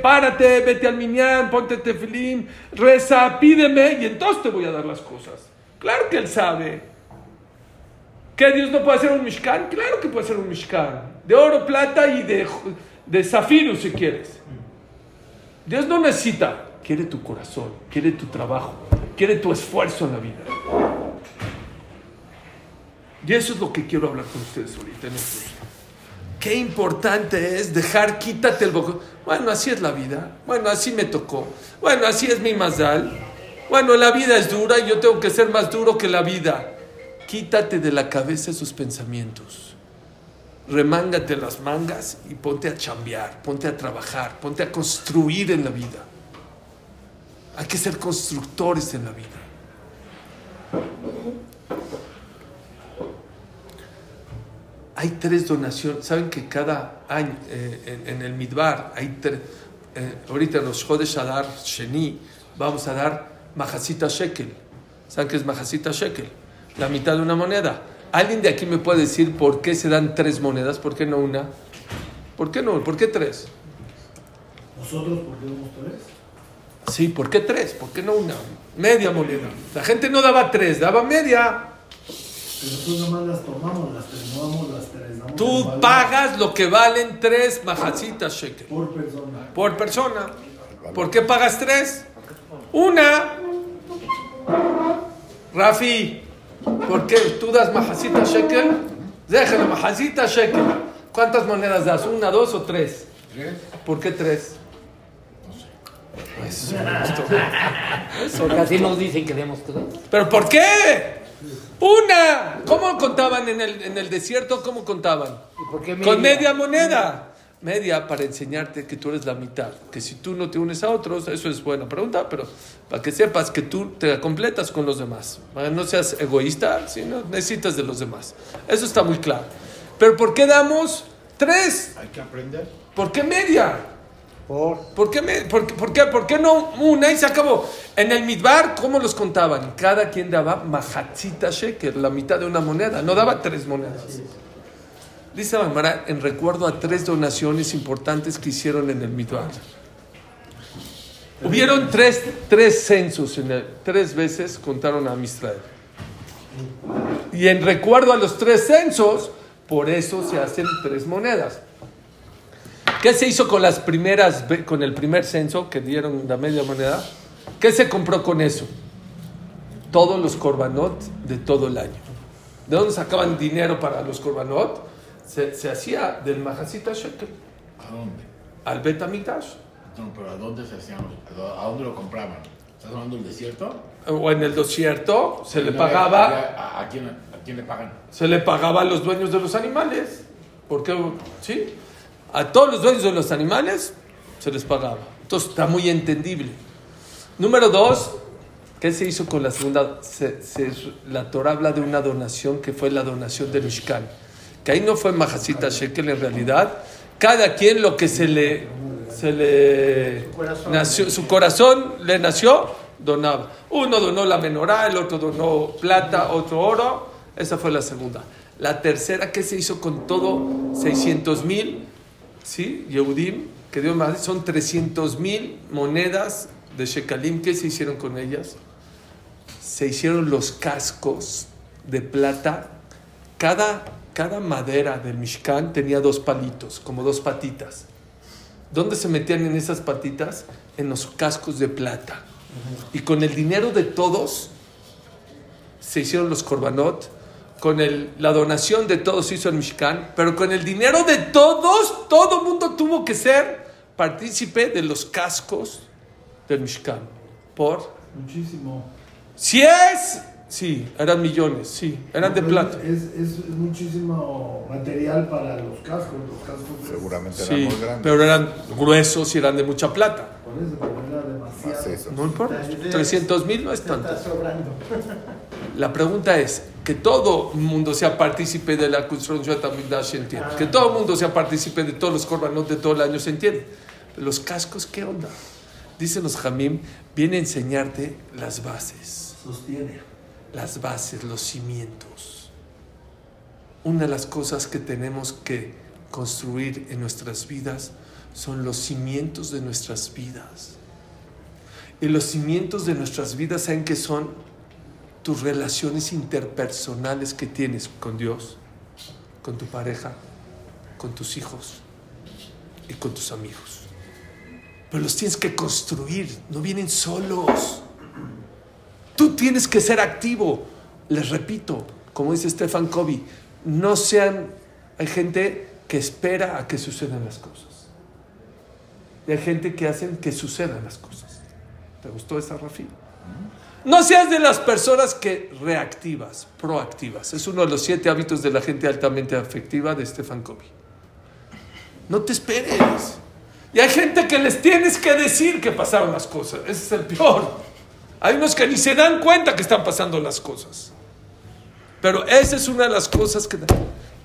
párate, 0.00 0.60
vete 0.60 0.86
al 0.86 0.96
minyan, 0.96 1.50
ponte 1.50 1.78
tefilín, 1.78 2.46
reza, 2.72 3.40
pídeme 3.40 3.98
y 4.00 4.06
entonces 4.06 4.44
te 4.44 4.50
voy 4.50 4.64
a 4.64 4.70
dar 4.70 4.84
las 4.84 5.00
cosas. 5.00 5.48
Claro 5.80 6.08
que 6.08 6.18
Él 6.18 6.28
sabe. 6.28 6.82
¿Que 8.36 8.52
Dios 8.52 8.70
no 8.70 8.84
puede 8.84 8.98
hacer 8.98 9.12
un 9.12 9.24
mishkan? 9.24 9.68
Claro 9.70 10.00
que 10.00 10.08
puede 10.08 10.24
hacer 10.24 10.36
un 10.36 10.48
mishkan. 10.48 11.14
De 11.24 11.34
oro, 11.34 11.66
plata 11.66 12.06
y 12.06 12.22
de, 12.22 12.46
de 13.06 13.24
zafiro 13.24 13.74
si 13.74 13.90
quieres. 13.90 14.40
Dios 15.66 15.86
no 15.88 15.98
necesita. 16.00 16.66
Quiere 16.84 17.04
tu 17.04 17.22
corazón, 17.22 17.70
quiere 17.90 18.12
tu 18.12 18.26
trabajo, 18.26 18.74
quiere 19.16 19.36
tu 19.36 19.50
esfuerzo 19.50 20.04
en 20.04 20.12
la 20.12 20.18
vida. 20.18 20.83
Y 23.26 23.32
eso 23.32 23.54
es 23.54 23.60
lo 23.60 23.72
que 23.72 23.86
quiero 23.86 24.08
hablar 24.08 24.26
con 24.26 24.42
ustedes 24.42 24.76
ahorita 24.76 25.06
en 25.06 25.14
día. 25.14 25.54
Qué 26.40 26.54
importante 26.54 27.58
es 27.58 27.72
dejar, 27.72 28.18
quítate 28.18 28.66
el 28.66 28.70
boco. 28.70 29.00
Bueno, 29.24 29.50
así 29.50 29.70
es 29.70 29.80
la 29.80 29.92
vida. 29.92 30.36
Bueno, 30.46 30.68
así 30.68 30.92
me 30.92 31.04
tocó. 31.04 31.48
Bueno, 31.80 32.06
así 32.06 32.26
es 32.26 32.40
mi 32.40 32.52
mazal. 32.52 33.18
Bueno, 33.70 33.96
la 33.96 34.10
vida 34.10 34.36
es 34.36 34.50
dura 34.50 34.78
y 34.78 34.88
yo 34.88 35.00
tengo 35.00 35.18
que 35.20 35.30
ser 35.30 35.48
más 35.48 35.70
duro 35.70 35.96
que 35.96 36.06
la 36.06 36.22
vida. 36.22 36.74
Quítate 37.26 37.78
de 37.78 37.90
la 37.90 38.10
cabeza 38.10 38.50
esos 38.50 38.74
pensamientos. 38.74 39.74
Remángate 40.68 41.36
las 41.36 41.60
mangas 41.60 42.18
y 42.28 42.34
ponte 42.34 42.68
a 42.68 42.76
chambear, 42.76 43.42
ponte 43.42 43.66
a 43.66 43.76
trabajar, 43.76 44.38
ponte 44.38 44.62
a 44.62 44.70
construir 44.70 45.50
en 45.50 45.64
la 45.64 45.70
vida. 45.70 46.04
Hay 47.56 47.66
que 47.66 47.78
ser 47.78 47.98
constructores 47.98 48.92
en 48.92 49.04
la 49.06 49.12
vida. 49.12 49.28
Hay 54.96 55.16
tres 55.20 55.48
donaciones. 55.48 56.04
Saben 56.04 56.30
que 56.30 56.48
cada 56.48 57.00
año 57.08 57.36
eh, 57.48 58.02
en, 58.06 58.16
en 58.16 58.22
el 58.22 58.34
Midbar 58.34 58.92
hay 58.96 59.18
tres. 59.20 59.40
eh, 59.94 60.14
ahorita 60.28 60.58
en 60.58 60.64
los 60.66 60.84
Jodesh 60.84 61.18
Adar 61.18 61.46
Sheni 61.64 62.20
vamos 62.56 62.86
a 62.88 62.94
dar 62.94 63.32
Majacita 63.56 64.08
Shekel. 64.08 64.52
¿Saben 65.08 65.28
qué 65.28 65.36
es 65.36 65.44
Majacita 65.44 65.90
Shekel? 65.92 66.28
La 66.78 66.88
mitad 66.88 67.16
de 67.16 67.22
una 67.22 67.34
moneda. 67.36 67.82
¿Alguien 68.12 68.42
de 68.42 68.48
aquí 68.48 68.66
me 68.66 68.78
puede 68.78 69.00
decir 69.00 69.36
por 69.36 69.60
qué 69.60 69.74
se 69.74 69.88
dan 69.88 70.14
tres 70.14 70.40
monedas? 70.40 70.78
¿Por 70.78 70.94
qué 70.94 71.06
no 71.06 71.18
una? 71.18 71.48
¿Por 72.36 72.50
qué 72.50 72.62
no? 72.62 72.82
¿Por 72.82 72.96
qué 72.96 73.08
tres? 73.08 73.46
Nosotros, 74.78 75.20
¿por 75.20 75.38
qué 75.38 75.46
damos 75.46 75.70
tres? 75.80 76.94
Sí, 76.94 77.08
¿por 77.08 77.30
qué 77.30 77.40
tres? 77.40 77.72
¿Por 77.72 77.90
qué 77.90 78.02
no 78.02 78.12
una? 78.14 78.34
Media 78.76 79.10
moneda. 79.10 79.48
La 79.74 79.82
gente 79.82 80.10
no 80.10 80.22
daba 80.22 80.50
tres, 80.50 80.78
daba 80.78 81.02
media. 81.02 81.70
Pero 82.64 82.76
nosotros 82.76 83.10
nomás 83.10 83.26
las 83.28 83.40
tomamos, 83.44 83.94
las 83.94 84.04
tres, 84.06 84.34
no 84.34 84.42
damos 84.48 84.70
las 84.70 84.84
tres. 84.86 85.18
damos 85.18 85.30
el 85.30 85.36
Tú 85.36 85.80
pagas 85.80 86.38
lo 86.38 86.54
que 86.54 86.66
valen 86.66 87.20
tres 87.20 87.60
majacitas 87.64 88.32
shekel 88.34 88.66
Por 88.66 88.94
persona. 88.94 89.50
por 89.54 89.76
persona. 89.76 90.26
¿Por 90.94 91.10
qué 91.10 91.22
pagas 91.22 91.58
tres? 91.58 92.04
Una. 92.72 93.34
Rafi, 95.54 96.22
¿por 96.88 97.06
qué 97.06 97.16
tú 97.40 97.52
das 97.52 97.72
majacitas 97.72 98.32
shekel? 98.32 98.72
Déjalo, 99.28 99.66
majacita 99.66 100.26
shekel. 100.26 100.62
¿Cuántas 101.12 101.46
monedas 101.46 101.84
das? 101.84 102.06
¿Una, 102.06 102.30
dos 102.30 102.54
o 102.54 102.62
tres? 102.62 103.06
¿Tres? 103.32 103.54
¿Por 103.86 104.00
qué 104.00 104.10
tres? 104.10 104.56
No 105.46 105.54
sé. 105.54 106.46
Eso 106.48 106.76
gustó. 106.76 107.36
Eso 108.24 108.38
Porque 108.42 108.54
me 108.56 108.60
así 108.62 108.74
gustó. 108.74 108.88
nos 108.90 108.98
dicen 108.98 109.24
que 109.24 109.34
demos 109.34 109.62
tres. 109.64 109.76
¿Pero 110.10 110.28
por 110.28 110.48
qué? 110.48 111.23
Una. 111.80 112.62
¿Cómo 112.66 112.96
contaban 112.98 113.48
en 113.48 113.60
el, 113.60 113.82
en 113.82 113.98
el 113.98 114.10
desierto? 114.10 114.62
¿Cómo 114.62 114.84
contaban? 114.84 115.38
¿Y 115.60 115.70
por 115.70 115.82
qué 115.82 115.98
Con 115.98 116.20
media 116.20 116.54
moneda. 116.54 117.30
Media 117.60 118.06
para 118.06 118.24
enseñarte 118.24 118.86
que 118.86 118.96
tú 118.96 119.08
eres 119.08 119.24
la 119.24 119.34
mitad. 119.34 119.72
Que 119.90 120.00
si 120.00 120.16
tú 120.16 120.34
no 120.34 120.50
te 120.50 120.58
unes 120.58 120.84
a 120.84 120.90
otros, 120.90 121.28
eso 121.28 121.48
es 121.48 121.64
buena 121.64 121.88
pregunta, 121.88 122.28
pero 122.28 122.46
para 122.90 123.00
que 123.00 123.10
sepas 123.10 123.50
que 123.50 123.62
tú 123.62 123.92
te 123.98 124.20
completas 124.20 124.70
con 124.70 124.84
los 124.84 124.98
demás. 124.98 125.40
Para 125.54 125.70
que 125.70 125.74
no 125.74 125.84
seas 125.84 126.16
egoísta, 126.20 126.88
sino 126.88 127.22
necesitas 127.30 127.76
de 127.76 127.82
los 127.82 128.00
demás. 128.00 128.34
Eso 128.68 128.84
está 128.84 129.02
muy 129.02 129.18
claro. 129.18 129.44
Pero 129.98 130.16
¿por 130.16 130.34
qué 130.34 130.46
damos 130.46 131.04
tres? 131.38 131.94
Hay 131.96 132.08
que 132.08 132.20
aprender. 132.20 132.68
¿Por 132.94 133.12
qué 133.12 133.22
media? 133.22 133.93
Por. 134.48 134.78
¿Por 134.94 135.10
qué, 135.10 135.22
me- 135.22 135.40
por, 135.42 135.66
por 135.74 135.92
qué, 135.92 136.04
por 136.06 136.26
qué 136.26 136.38
no 136.38 136.70
una 136.80 137.10
y 137.10 137.16
se 137.16 137.24
acabó? 137.26 137.68
En 137.96 138.12
el 138.12 138.24
midbar, 138.24 138.74
¿cómo 138.78 138.98
los 138.98 139.14
contaban? 139.14 139.72
Cada 139.76 140.10
quien 140.10 140.30
daba 140.30 140.56
mahatzita 140.56 141.50
sheker, 141.50 141.96
la 141.96 142.10
mitad 142.10 142.38
de 142.38 142.46
una 142.46 142.60
moneda. 142.60 143.00
No 143.02 143.14
daba 143.14 143.40
tres 143.40 143.66
monedas. 143.66 144.02
Dice 145.34 145.58
la 145.58 145.64
Gemara, 145.64 146.04
en 146.06 146.20
recuerdo 146.20 146.66
a 146.66 146.78
tres 146.78 147.06
donaciones 147.06 147.72
importantes 147.74 148.38
que 148.38 148.50
hicieron 148.50 148.90
en 148.90 149.02
el 149.02 149.08
midbar. 149.08 149.48
Hubieron 151.42 151.90
tres, 151.90 152.22
tres 152.48 152.84
censos, 152.84 153.36
en 153.38 153.50
el- 153.50 153.66
tres 153.82 154.14
veces 154.14 154.58
contaron 154.58 155.08
a 155.08 155.14
Israel. 155.22 155.58
Y 157.32 157.48
en 157.48 157.62
recuerdo 157.64 158.12
a 158.12 158.16
los 158.16 158.38
tres 158.38 158.66
censos, 158.66 159.30
por 159.68 159.90
eso 159.90 160.28
se 160.28 160.38
hacen 160.38 160.66
tres 160.82 161.06
monedas. 161.06 161.60
¿Qué 163.04 163.12
se 163.12 163.28
hizo 163.28 163.46
con 163.48 163.60
las 163.60 163.80
primeras, 163.80 164.46
con 164.64 164.82
el 164.82 164.94
primer 164.94 165.26
censo 165.26 165.68
que 165.68 165.82
dieron 165.82 166.24
la 166.26 166.38
media 166.38 166.62
moneda? 166.62 167.04
¿Qué 167.60 167.70
se 167.70 167.86
compró 167.86 168.22
con 168.22 168.40
eso? 168.40 168.66
Todos 169.92 170.18
los 170.18 170.36
korbanot 170.36 170.98
de 171.26 171.36
todo 171.36 171.66
el 171.68 171.76
año. 171.76 171.92
¿De 172.66 172.74
dónde 172.76 172.92
sacaban 172.94 173.36
dinero 173.36 173.78
para 173.78 174.00
los 174.00 174.20
korbanot? 174.20 174.86
Se, 175.26 175.54
se 175.54 175.70
hacía 175.70 176.22
del 176.24 176.38
Mahasita 176.38 176.94
Shekel 176.94 177.28
¿A 177.78 177.92
dónde? 177.94 178.22
al 178.64 178.80
Bet 178.80 179.02
Hamikdash. 179.02 179.48
No, 179.98 180.10
pero 180.14 180.30
¿a 180.30 180.36
dónde 180.36 180.66
se 180.66 180.76
hacían? 180.76 181.00
¿A 181.00 181.38
dó- 181.38 181.60
¿A 181.60 181.64
dónde 181.66 181.84
lo 181.84 181.94
compraban? 181.94 182.38
¿Estás 182.78 182.90
hablando 182.90 183.16
del 183.16 183.26
desierto? 183.26 183.70
O 184.08 184.30
en 184.30 184.42
el 184.42 184.54
desierto 184.54 185.42
se 185.44 185.62
le 185.62 185.72
No, 185.72 185.76
pagaba, 185.76 186.30
ya- 186.30 186.80
¿A, 186.80 186.88
quién, 186.88 187.06
¿A 187.08 187.44
quién 187.44 187.58
le 187.58 187.64
pagan? 187.64 187.92
se 188.10 188.26
le 188.26 188.38
pagaba 188.38 188.80
a 188.80 188.84
los 188.84 189.04
dueños 189.04 189.30
de 189.30 189.40
los 189.40 189.54
animales. 189.54 190.24
Porque, 190.70 190.96
¿sí? 191.42 191.74
A 192.34 192.52
todos 192.52 192.70
los 192.72 192.82
dueños 192.82 193.02
de 193.02 193.12
los 193.12 193.30
animales 193.32 193.94
se 194.40 194.50
les 194.50 194.64
pagaba. 194.64 194.98
Entonces 195.22 195.48
está 195.50 195.66
muy 195.66 195.88
entendible. 195.88 196.50
Número 197.38 197.68
dos, 197.70 198.10
¿qué 198.80 198.92
se 198.92 199.06
hizo 199.06 199.24
con 199.26 199.42
la 199.42 199.50
segunda? 199.50 199.98
Se- 200.02 200.42
se- 200.42 200.70
la 201.08 201.30
Torah 201.30 201.52
habla 201.52 201.72
de 201.72 201.80
una 201.80 202.00
donación 202.02 202.60
que 202.60 202.72
fue 202.72 202.90
la 202.90 203.02
donación 203.02 203.50
del 203.52 203.62
Mishkan. 203.64 204.06
Que 204.62 204.72
ahí 204.72 204.80
no 204.80 204.96
fue 204.96 205.12
Majacita 205.12 205.68
Shekel 205.68 206.08
en 206.10 206.20
realidad. 206.20 206.78
Cada 207.18 207.54
quien 207.54 207.80
lo 207.80 207.96
que 207.96 208.08
se 208.08 208.26
le, 208.28 208.66
se 209.14 209.32
le 209.32 210.28
nació, 210.70 211.10
su 211.10 211.26
corazón 211.26 211.94
le 212.02 212.18
nació, 212.18 212.66
donaba. 212.98 213.50
Uno 213.70 214.00
donó 214.00 214.24
la 214.24 214.38
menorá, 214.38 214.86
el 214.88 214.96
otro 214.96 215.18
donó 215.18 215.72
plata, 215.80 216.32
otro 216.32 216.60
oro. 216.60 217.08
Esa 217.36 217.58
fue 217.58 217.70
la 217.70 217.82
segunda. 217.82 218.22
La 218.58 218.80
tercera, 218.82 219.32
¿qué 219.32 219.42
se 219.42 219.56
hizo 219.56 219.80
con 219.80 220.06
todo? 220.06 220.48
600 220.80 221.44
mil, 221.44 221.84
¿sí? 222.44 222.86
Yehudim, 222.88 223.48
que 223.72 223.80
dio 223.80 223.96
más, 223.96 224.22
son 224.22 224.44
300 224.44 225.18
mil 225.18 225.58
monedas 225.72 226.48
de 226.78 226.86
Shekalim. 226.86 227.42
¿Qué 227.42 227.54
se 227.54 227.66
hicieron 227.66 227.96
con 227.96 228.16
ellas? 228.18 228.54
Se 229.60 229.88
hicieron 229.88 230.30
los 230.30 230.52
cascos 230.52 231.48
de 231.88 232.00
plata. 232.00 232.70
Cada, 233.38 233.84
cada 234.12 234.38
madera 234.38 234.98
del 234.98 235.18
Mishkan 235.18 235.72
tenía 235.72 236.00
dos 236.00 236.20
palitos, 236.20 236.78
como 236.78 237.02
dos 237.02 237.20
patitas. 237.20 237.86
¿Dónde 238.72 238.94
se 238.94 239.08
metían 239.08 239.44
en 239.44 239.56
esas 239.56 239.80
patitas? 239.80 240.44
En 240.76 240.88
los 240.88 241.06
cascos 241.06 241.58
de 241.58 241.68
plata. 241.68 242.22
Y 242.92 243.00
con 243.00 243.22
el 243.24 243.34
dinero 243.34 243.70
de 243.72 243.82
todos 243.82 244.50
se 245.80 246.00
hicieron 246.00 246.30
los 246.30 246.42
korbanot. 246.42 247.08
Con 247.64 247.80
el- 247.80 248.10
la 248.18 248.30
donación 248.34 248.86
de 248.86 248.98
todos 248.98 249.24
se 249.28 249.36
hizo 249.36 249.48
el 249.48 249.54
Mishkan. 249.54 250.10
Pero 250.14 250.36
con 250.36 250.52
el 250.52 250.62
dinero 250.62 251.02
de 251.04 251.16
todos, 251.16 252.10
todo 252.10 252.40
el 252.40 252.44
mundo 252.46 252.74
tuvo 252.76 253.06
que 253.06 253.14
ser 253.14 253.64
partícipe 253.96 254.68
de 254.68 254.82
los 254.82 255.06
cascos 255.06 255.80
del 256.46 256.60
Mishkan. 256.60 256.98
¿Por? 257.56 257.90
Muchísimo. 258.20 258.84
Si 259.34 259.62
es... 259.62 260.20
Sí, 260.46 260.86
eran 260.98 261.22
millones, 261.22 261.68
sí, 261.68 261.98
eran 262.12 262.34
de 262.34 262.42
Pero 262.42 262.52
plata. 262.52 262.76
Es, 262.84 263.02
es, 263.18 263.38
es 263.38 263.48
muchísimo 263.48 264.66
material 264.68 265.26
para 265.30 265.56
los 265.56 265.78
cascos. 265.78 266.12
Los 266.30 266.46
cascos 266.46 266.86
Seguramente 266.86 267.42
eran 267.44 267.56
Sí, 267.56 267.64
muy 267.64 267.76
grandes. 267.80 268.00
pero 268.02 268.22
eran 268.22 268.52
gruesos 268.78 269.34
y 269.34 269.38
eran 269.38 269.56
de 269.56 269.64
mucha 269.64 269.90
plata. 269.90 270.28
Por 270.44 270.62
eso, 270.62 270.76
pero 270.78 271.18
era 271.18 271.26
demasiado. 271.32 272.12
No 272.14 272.24
importa, 272.24 272.60
300 272.90 273.46
mil 273.46 273.64
no 273.64 273.72
es 273.72 273.80
tanto. 273.80 274.06
Está 274.12 274.22
sobrando. 274.22 274.70
La 275.78 275.92
pregunta 275.92 276.38
es 276.38 276.62
que 276.84 276.94
todo 276.94 277.52
el 277.54 277.60
mundo 277.60 277.94
sea 277.94 278.18
partícipe 278.18 278.76
de 278.76 278.90
la 278.90 279.08
construcción 279.08 279.58
de 279.58 280.04
se 280.04 280.18
entiende. 280.18 280.54
Que 280.58 280.66
todo 280.66 280.88
el 280.88 280.94
mundo 280.98 281.16
sea 281.16 281.32
partícipe 281.32 281.82
de 281.82 281.92
todos 281.92 282.12
los 282.12 282.26
korbanot 282.26 282.68
de 282.68 282.76
todo 282.76 282.92
el 282.92 283.00
año, 283.00 283.18
se 283.18 283.30
entiende. 283.30 283.66
Pero 284.14 284.26
los 284.26 284.38
cascos, 284.38 284.84
¿qué 284.84 285.02
onda? 285.02 285.28
Dicen 285.98 286.22
los 286.22 286.36
Jamim, 286.36 286.80
viene 287.16 287.36
a 287.36 287.40
enseñarte 287.40 288.16
las 288.36 288.62
bases. 288.62 289.34
Sostiene. 289.42 290.00
las 290.52 290.80
bases, 290.80 291.24
los 291.24 291.40
cimientos. 291.40 292.50
Una 293.82 294.02
de 294.02 294.08
las 294.08 294.26
cosas 294.26 294.66
que 294.66 294.78
tenemos 294.78 295.32
que 295.32 295.74
construir 296.10 296.86
en 296.90 297.00
nuestras 297.00 297.48
vidas 297.48 297.92
son 298.34 298.64
los 298.64 298.76
cimientos 298.76 299.50
de 299.50 299.60
nuestras 299.60 300.12
vidas. 300.14 300.76
Y 302.00 302.08
los 302.08 302.24
cimientos 302.24 302.86
de 302.86 302.94
nuestras 302.94 303.36
vidas, 303.36 303.62
¿saben 303.62 303.84
qué 303.84 303.96
son? 303.96 304.30
Tus 305.24 305.40
relaciones 305.40 306.12
interpersonales 306.12 307.34
que 307.34 307.46
tienes 307.46 307.90
con 307.98 308.16
Dios, 308.16 308.56
con 309.42 309.58
tu 309.58 309.66
pareja, 309.66 310.12
con 310.98 311.12
tus 311.14 311.36
hijos 311.36 311.80
y 312.88 312.94
con 312.94 313.12
tus 313.12 313.32
amigos. 313.32 313.80
Pero 314.90 315.02
los 315.02 315.16
tienes 315.16 315.36
que 315.36 315.56
construir, 315.56 316.28
no 316.50 316.60
vienen 316.60 316.88
solos. 316.88 317.82
Tú 319.16 319.34
tienes 319.34 319.66
que 319.66 319.80
ser 319.80 319.98
activo. 319.98 320.66
Les 321.08 321.30
repito, 321.30 321.84
como 322.12 322.30
dice 322.30 322.48
Stefan 322.48 322.86
Covey, 322.86 323.24
no 323.64 323.96
sean. 323.96 324.50
Hay 324.98 325.08
gente 325.08 325.68
que 325.88 325.98
espera 325.98 326.58
a 326.58 326.68
que 326.68 326.78
sucedan 326.78 327.24
las 327.24 327.38
cosas. 327.38 327.88
Y 329.26 329.32
hay 329.32 329.38
gente 329.38 329.74
que 329.74 329.88
hacen 329.88 330.18
que 330.18 330.30
sucedan 330.32 330.84
las 330.84 330.98
cosas. 330.98 331.40
¿Te 332.02 332.08
gustó 332.10 332.38
esa, 332.38 332.56
Rafi? 332.56 332.86
No 333.84 334.02
seas 334.02 334.30
de 334.30 334.38
las 334.38 334.58
personas 334.58 335.14
que 335.14 335.52
reactivas, 335.60 336.46
proactivas. 336.58 337.34
Es 337.34 337.46
uno 337.46 337.64
de 337.64 337.70
los 337.70 337.82
siete 337.82 338.08
hábitos 338.08 338.42
de 338.42 338.50
la 338.50 338.62
gente 338.62 338.86
altamente 338.86 339.36
afectiva 339.36 339.94
de 339.94 340.06
Stefan 340.06 340.42
Covey. 340.42 340.66
No 342.08 342.22
te 342.22 342.32
esperes. 342.32 343.18
Y 343.74 343.80
hay 343.80 343.90
gente 343.90 344.26
que 344.26 344.38
les 344.38 344.62
tienes 344.62 344.96
que 344.96 345.12
decir 345.14 345.60
que 345.60 345.70
pasaron 345.70 346.12
las 346.12 346.26
cosas. 346.26 346.60
Ese 346.66 346.84
es 346.84 346.92
el 346.92 347.00
peor. 347.00 347.60
Hay 348.20 348.36
unos 348.36 348.54
que 348.54 348.66
ni 348.66 348.78
se 348.78 348.94
dan 348.94 349.20
cuenta 349.20 349.54
que 349.54 349.62
están 349.62 349.84
pasando 349.84 350.18
las 350.18 350.40
cosas. 350.40 350.92
Pero 352.00 352.26
esa 352.26 352.56
es 352.56 352.68
una 352.68 352.84
de 352.84 352.90
las 352.90 353.08
cosas 353.08 353.46
que 353.46 353.58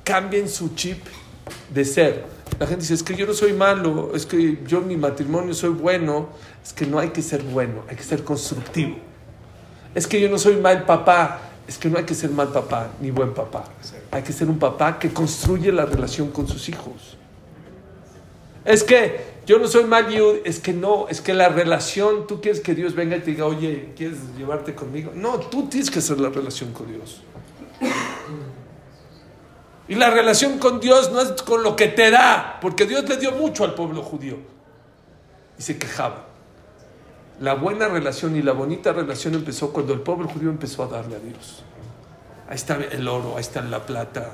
cambien 0.06 0.48
su 0.48 0.74
chip 0.76 1.04
de 1.74 1.84
ser. 1.84 2.26
La 2.60 2.68
gente 2.68 2.82
dice, 2.82 2.94
es 2.94 3.04
que 3.04 3.16
yo 3.16 3.26
no 3.26 3.34
soy 3.34 3.54
malo, 3.54 4.12
es 4.14 4.26
que 4.26 4.60
yo 4.66 4.80
en 4.80 4.88
mi 4.88 4.98
matrimonio 4.98 5.54
soy 5.54 5.72
bueno. 5.72 6.30
Es 6.64 6.72
que 6.72 6.86
no 6.86 7.00
hay 7.00 7.10
que 7.10 7.22
ser 7.22 7.42
bueno, 7.44 7.84
hay 7.90 7.98
que 7.98 8.04
ser 8.04 8.24
constructivo. 8.24 9.09
Es 9.96 10.08
que 10.08 10.22
yo 10.22 10.30
no 10.30 10.38
soy 10.38 10.58
mal 10.58 10.86
papá, 10.86 11.40
es 11.68 11.78
que 11.78 11.90
no 11.90 11.98
hay 11.98 12.06
que 12.06 12.16
ser 12.16 12.30
mal 12.30 12.50
papá 12.50 12.92
ni 13.00 13.12
buen 13.12 13.34
papá. 13.34 13.64
Hay 14.12 14.24
que 14.24 14.34
ser 14.34 14.50
un 14.50 14.60
papá 14.60 15.00
que 15.00 15.12
construye 15.12 15.72
la 15.72 15.86
relación 15.86 16.32
con 16.32 16.48
sus 16.48 16.70
hijos. 16.70 17.18
Es 18.66 18.84
que 18.84 19.40
yo 19.46 19.58
no 19.58 19.68
soy 19.68 19.86
mal 19.86 20.10
yud, 20.10 20.38
es 20.46 20.60
que 20.60 20.74
no, 20.74 21.08
es 21.10 21.22
que 21.22 21.34
la 21.34 21.50
relación, 21.50 22.28
tú 22.28 22.40
quieres 22.40 22.62
que 22.62 22.76
Dios 22.76 22.94
venga 22.94 23.18
y 23.18 23.22
te 23.22 23.32
diga, 23.32 23.46
oye, 23.46 23.94
¿quieres 23.96 24.18
llevarte 24.38 24.76
conmigo? 24.76 25.12
No, 25.16 25.40
tú 25.40 25.68
tienes 25.68 25.90
que 25.90 26.00
hacer 26.00 26.20
la 26.20 26.30
relación 26.30 26.72
con 26.72 26.88
Dios. 26.88 27.22
Y 29.88 29.96
la 29.96 30.12
relación 30.12 30.60
con 30.60 30.80
Dios 30.80 31.12
no 31.12 31.20
es 31.20 31.42
con 31.42 31.64
lo 31.64 31.76
que 31.76 31.88
te 31.88 32.12
da, 32.12 32.60
porque 32.62 32.86
Dios 32.86 33.10
le 33.10 33.18
dio 33.18 33.32
mucho 33.32 33.64
al 33.64 33.74
pueblo 33.74 34.04
judío. 34.04 34.38
Y 35.58 35.64
se 35.64 35.80
quejaba. 35.80 36.29
La 37.40 37.54
buena 37.54 37.88
relación 37.88 38.36
y 38.36 38.42
la 38.42 38.52
bonita 38.52 38.92
relación 38.92 39.34
empezó 39.34 39.72
cuando 39.72 39.94
el 39.94 40.02
pueblo 40.02 40.28
judío 40.28 40.50
empezó 40.50 40.84
a 40.84 40.88
darle 40.88 41.16
a 41.16 41.20
Dios. 41.20 41.64
Ahí 42.50 42.56
está 42.56 42.76
el 42.76 43.08
oro, 43.08 43.36
ahí 43.36 43.42
está 43.42 43.62
la 43.62 43.86
plata. 43.86 44.32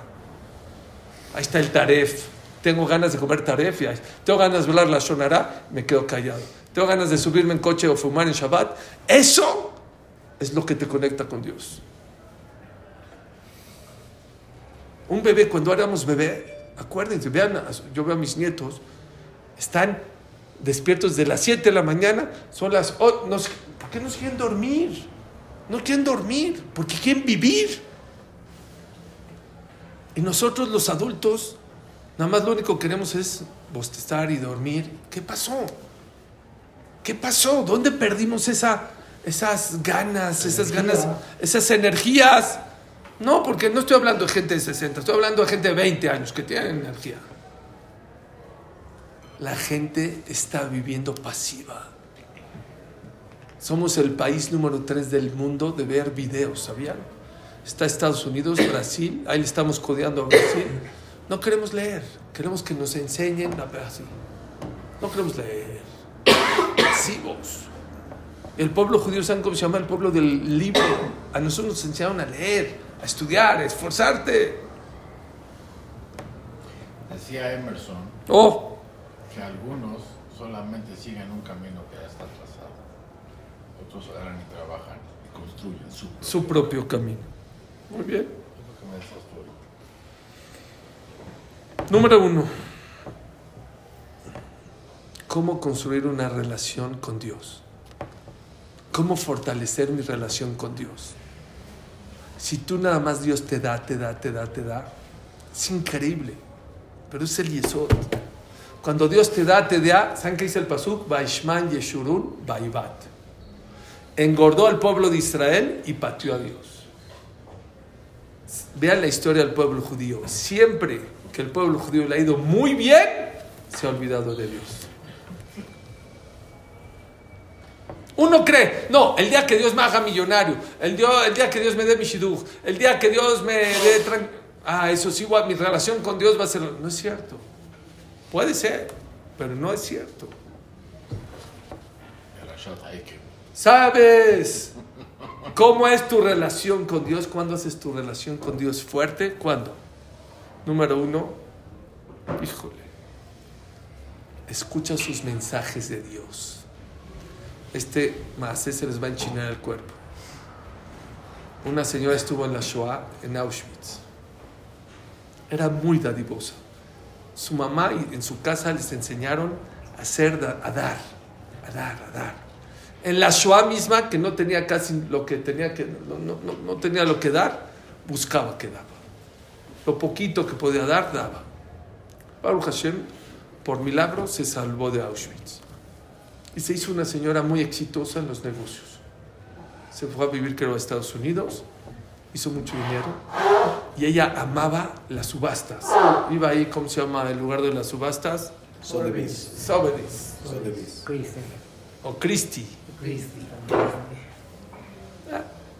Ahí 1.36 1.42
está 1.42 1.60
el 1.60 1.72
taref. 1.72 2.26
Tengo 2.64 2.88
ganas 2.88 3.14
de 3.14 3.20
comer 3.20 3.44
taref. 3.44 3.82
y 3.82 3.88
Tengo 4.24 4.40
ganas 4.40 4.66
de 4.66 4.72
hablar 4.72 4.88
la 4.88 5.00
shonara. 5.00 5.66
Me 5.72 5.86
quedo 5.86 6.08
callado. 6.08 6.42
Tengo 6.74 6.88
ganas 6.88 7.10
de 7.10 7.18
subirme 7.18 7.54
en 7.54 7.60
coche 7.60 7.88
o 7.88 7.96
fumar 7.96 8.28
en 8.28 8.34
Shabbat. 8.34 8.76
Eso 9.08 9.72
es 10.40 10.54
lo 10.54 10.66
que 10.66 10.76
te 10.76 10.88
conecta 10.88 11.26
con 11.26 11.42
Dios. 11.42 11.82
Un 15.08 15.22
bebé, 15.22 15.48
cuando 15.48 15.72
éramos 15.72 16.06
bebé, 16.06 16.72
acuérdense, 16.78 17.30
vean, 17.30 17.62
yo 17.94 18.04
veo 18.04 18.16
a 18.16 18.18
mis 18.18 18.38
nietos, 18.38 18.82
están 19.58 20.00
despiertos 20.60 21.16
de 21.16 21.26
las 21.26 21.42
7 21.42 21.64
de 21.64 21.72
la 21.72 21.84
mañana, 21.84 22.30
son 22.52 22.74
las 22.74 22.96
8, 23.00 23.26
no 23.28 23.40
sé, 23.40 23.50
¿por 23.80 23.90
qué 23.90 24.00
no 24.00 24.10
quieren 24.10 24.38
dormir? 24.38 25.06
No 25.70 25.84
quieren 25.84 26.04
dormir, 26.04 26.64
porque 26.74 26.96
quieren 26.96 27.26
vivir. 27.26 27.82
Y 30.16 30.22
nosotros 30.22 30.70
los 30.70 30.90
adultos, 30.90 31.58
nada 32.18 32.30
más 32.30 32.44
lo 32.44 32.54
único 32.54 32.78
que 32.78 32.88
queremos 32.88 33.16
es 33.16 33.42
bostezar 33.74 34.32
y 34.32 34.38
dormir. 34.38 34.90
¿Qué 35.10 35.22
pasó? 35.22 35.66
¿Qué 37.04 37.14
pasó? 37.14 37.64
¿Dónde 37.64 37.92
perdimos 37.92 38.48
esa, 38.48 38.90
esas 39.24 39.84
ganas, 39.84 40.46
esas 40.46 40.72
ganas, 40.72 41.08
esas 41.40 41.70
energías? 41.72 42.60
No, 43.20 43.44
porque 43.44 43.70
no 43.70 43.82
estoy 43.82 43.98
hablando 43.98 44.26
de 44.26 44.32
gente 44.32 44.56
de 44.56 44.60
60, 44.60 45.00
estoy 45.00 45.16
hablando 45.16 45.44
de 45.44 45.50
gente 45.50 45.70
de 45.70 45.74
20 45.74 46.10
años 46.10 46.34
que 46.34 46.44
tienen 46.44 46.80
energía. 46.80 47.18
La 49.40 49.56
gente 49.56 50.24
está 50.28 50.64
viviendo 50.64 51.14
pasiva. 51.14 51.90
Somos 53.60 53.98
el 53.98 54.12
país 54.12 54.52
número 54.52 54.84
3 54.84 55.12
del 55.12 55.34
mundo 55.34 55.72
de 55.72 55.84
ver 55.84 56.12
videos, 56.12 56.62
¿sabían? 56.62 56.98
Está 57.66 57.86
Estados 57.86 58.26
Unidos, 58.26 58.60
Brasil, 58.70 59.26
ahí 59.28 59.40
le 59.40 59.46
estamos 59.46 59.80
codeando 59.80 60.24
a 60.24 60.26
Brasil. 60.28 60.68
No 61.28 61.40
queremos 61.40 61.74
leer, 61.74 62.04
queremos 62.32 62.62
que 62.62 62.76
nos 62.76 62.96
enseñen 62.96 63.60
a 63.60 63.66
ver 63.66 63.82
así. 63.82 64.04
No 65.02 65.10
queremos 65.10 65.36
leer. 65.36 65.82
Pasivos. 66.78 67.62
El 68.58 68.70
pueblo 68.70 69.00
judío, 69.00 69.24
¿saben 69.24 69.42
cómo 69.42 69.56
se 69.56 69.62
llama? 69.64 69.80
El 69.80 69.86
pueblo 69.86 70.12
del 70.12 70.58
libro. 70.58 70.82
A 71.34 71.40
nosotros 71.40 71.74
nos 71.74 71.86
enseñaron 71.86 72.22
a 72.22 72.26
leer, 72.26 72.78
a 73.02 73.06
estudiar, 73.06 73.58
a 73.58 73.66
esforzarte. 73.66 74.60
Decía 77.12 77.54
Emerson 77.54 77.98
Oh, 78.28 78.75
que 79.36 79.44
algunos 79.44 80.02
solamente 80.38 80.96
siguen 80.96 81.30
un 81.30 81.42
camino 81.42 81.82
que 81.90 81.98
ya 81.98 82.08
está 82.08 82.26
trazado. 82.26 82.72
Otros 83.86 84.10
agarran 84.16 84.40
y 84.40 84.46
trabajan 84.54 84.98
y 85.26 85.30
construyen 85.36 85.92
su 85.92 86.08
propio. 86.08 86.28
su 86.28 86.46
propio 86.46 86.88
camino. 86.88 87.20
Muy 87.90 88.04
bien. 88.04 88.22
Es 88.22 88.30
lo 88.30 88.80
que 88.80 88.86
me 88.90 88.96
decías 88.96 89.20
tú 89.30 89.36
ahorita. 91.78 91.92
Número 91.92 92.24
uno. 92.24 92.46
¿Cómo 95.28 95.60
construir 95.60 96.08
una 96.08 96.30
relación 96.30 96.98
con 97.00 97.20
Dios? 97.20 97.62
¿Cómo 98.94 99.18
fortalecer 99.18 99.90
mi 99.90 100.02
relación 100.02 100.56
con 100.56 100.78
Dios? 100.78 101.12
Si 102.38 102.60
tú 102.60 102.78
nada 102.78 103.02
más 103.02 103.22
Dios 103.22 103.46
te 103.46 103.60
da, 103.60 103.86
te 103.86 103.98
da, 103.98 104.18
te 104.18 104.32
da, 104.32 104.46
te 104.48 104.64
da, 104.64 104.94
es 105.54 105.72
increíble. 105.72 106.36
Pero 107.12 107.26
es 107.26 107.38
el 107.40 107.50
yesod. 107.50 107.90
Cuando 108.86 109.08
Dios 109.08 109.32
te 109.32 109.44
da, 109.44 109.68
te 109.68 109.80
da, 109.82 110.16
¿saben 110.16 110.38
qué 110.38 110.44
dice 110.46 110.60
el 110.60 110.68
pasuk? 110.68 111.08
Vaishman 111.10 111.72
Yeshurun 111.72 112.46
Vaivat. 112.46 113.02
Engordó 114.16 114.68
al 114.68 114.78
pueblo 114.78 115.10
de 115.10 115.18
Israel 115.18 115.82
y 115.88 115.94
pateó 115.94 116.36
a 116.36 116.38
Dios. 116.38 116.84
Vean 118.76 119.02
la 119.02 119.08
historia 119.08 119.44
del 119.44 119.56
pueblo 119.56 119.82
judío. 119.82 120.22
Siempre 120.28 121.02
que 121.34 121.42
el 121.42 121.50
pueblo 121.50 121.80
judío 121.80 122.08
le 122.08 122.16
ha 122.16 122.20
ido 122.20 122.38
muy 122.38 122.76
bien, 122.76 123.10
se 123.76 123.88
ha 123.88 123.90
olvidado 123.90 124.36
de 124.36 124.46
Dios. 124.46 124.64
Uno 128.18 128.46
cree, 128.46 128.86
no, 128.92 129.16
el 129.18 129.32
día 129.32 129.48
que 129.48 129.58
Dios 129.58 129.74
me 129.74 129.82
haga 129.82 130.00
millonario, 130.02 130.58
el, 130.80 130.96
dio- 130.96 131.24
el 131.24 131.34
día 131.34 131.50
que 131.50 131.60
Dios 131.60 131.76
me 131.76 131.86
dé 131.86 131.98
mi 131.98 132.06
el 132.64 132.78
día 132.78 133.00
que 133.00 133.10
Dios 133.10 133.42
me 133.42 133.54
dé... 133.56 134.06
Ah, 134.64 134.92
eso 134.92 135.10
sí, 135.10 135.26
mi 135.48 135.56
relación 135.56 136.04
con 136.04 136.20
Dios 136.20 136.40
va 136.40 136.44
a 136.44 136.48
ser... 136.48 136.62
No 136.62 136.88
es 136.88 136.96
cierto. 136.96 137.36
Puede 138.36 138.54
ser, 138.54 138.90
pero 139.38 139.56
no 139.56 139.72
es 139.72 139.80
cierto. 139.80 140.28
¿Sabes 143.54 144.74
cómo 145.54 145.88
es 145.88 146.06
tu 146.10 146.20
relación 146.20 146.86
con 146.86 147.06
Dios? 147.06 147.28
¿Cuándo 147.28 147.56
haces 147.56 147.80
tu 147.80 147.94
relación 147.94 148.36
con 148.36 148.58
Dios 148.58 148.84
fuerte? 148.84 149.36
¿Cuándo? 149.36 149.74
Número 150.66 151.02
uno, 151.02 151.30
híjole, 152.44 152.84
escucha 154.50 154.98
sus 154.98 155.24
mensajes 155.24 155.88
de 155.88 156.02
Dios. 156.02 156.66
Este 157.74 158.22
más 158.38 158.60
se 158.60 158.86
les 158.86 159.02
va 159.02 159.08
a 159.08 159.12
enchinar 159.12 159.50
el 159.50 159.60
cuerpo. 159.60 159.94
Una 161.64 161.86
señora 161.86 162.18
estuvo 162.18 162.44
en 162.44 162.52
la 162.52 162.60
Shoah, 162.60 163.06
en 163.24 163.38
Auschwitz. 163.38 164.00
Era 165.50 165.70
muy 165.70 166.00
dadivosa. 166.00 166.56
Su 167.36 167.54
mamá 167.56 167.92
y 167.94 168.16
en 168.16 168.22
su 168.22 168.42
casa 168.42 168.72
les 168.74 168.92
enseñaron 168.94 169.54
a 169.98 170.02
hacer, 170.02 170.34
a 170.36 170.72
dar, 170.72 170.98
a 171.68 171.72
dar, 171.74 171.96
a 172.08 172.12
dar. 172.18 172.34
En 173.04 173.20
la 173.20 173.30
Shoah 173.30 173.66
misma, 173.68 174.10
que 174.10 174.18
no 174.18 174.34
tenía 174.34 174.66
casi 174.66 175.04
lo 175.10 175.26
que 175.26 175.38
tenía 175.38 175.74
que, 175.74 175.86
no- 175.86 176.18
no- 176.18 176.54
no 176.66 176.76
tenía 176.78 177.04
lo 177.04 177.20
que 177.20 177.30
dar, 177.30 177.68
buscaba 178.08 178.58
que 178.58 178.68
daba. 178.68 178.86
Lo 179.86 180.00
poquito 180.00 180.48
que 180.48 180.54
podía 180.54 180.86
dar, 180.86 181.14
daba. 181.14 181.44
Baruch 182.42 182.64
Hashem, 182.66 182.96
por 183.64 183.80
milagro, 183.82 184.26
se 184.28 184.46
salvó 184.46 184.90
de 184.90 185.02
Auschwitz. 185.02 185.60
Y 186.56 186.60
se 186.62 186.74
hizo 186.74 186.92
una 186.92 187.06
señora 187.06 187.42
muy 187.44 187.60
exitosa 187.62 188.20
en 188.20 188.28
los 188.28 188.44
negocios. 188.44 189.00
Se 189.92 190.08
fue 190.08 190.26
a 190.26 190.30
vivir, 190.30 190.56
creo, 190.56 190.74
a 190.74 190.78
Estados 190.78 191.14
Unidos, 191.16 191.64
hizo 192.36 192.50
mucho 192.52 192.76
dinero. 192.76 193.06
Y 193.98 194.06
ella 194.06 194.34
amaba 194.36 194.94
las 195.08 195.28
subastas. 195.28 195.86
Iba 196.30 196.50
ahí, 196.50 196.66
¿cómo 196.66 196.90
se 196.90 197.00
llama 197.00 197.24
el 197.32 197.40
lugar 197.40 197.62
de 197.62 197.74
las 197.74 197.88
subastas? 197.88 198.52
Sotheby's. 198.82 199.32
Sotheby's. 199.34 200.34
Sotheby's. 200.44 201.02
Christian. 201.06 201.46
O 202.04 202.14
Christie. 202.20 202.68
Christy. 203.00 203.48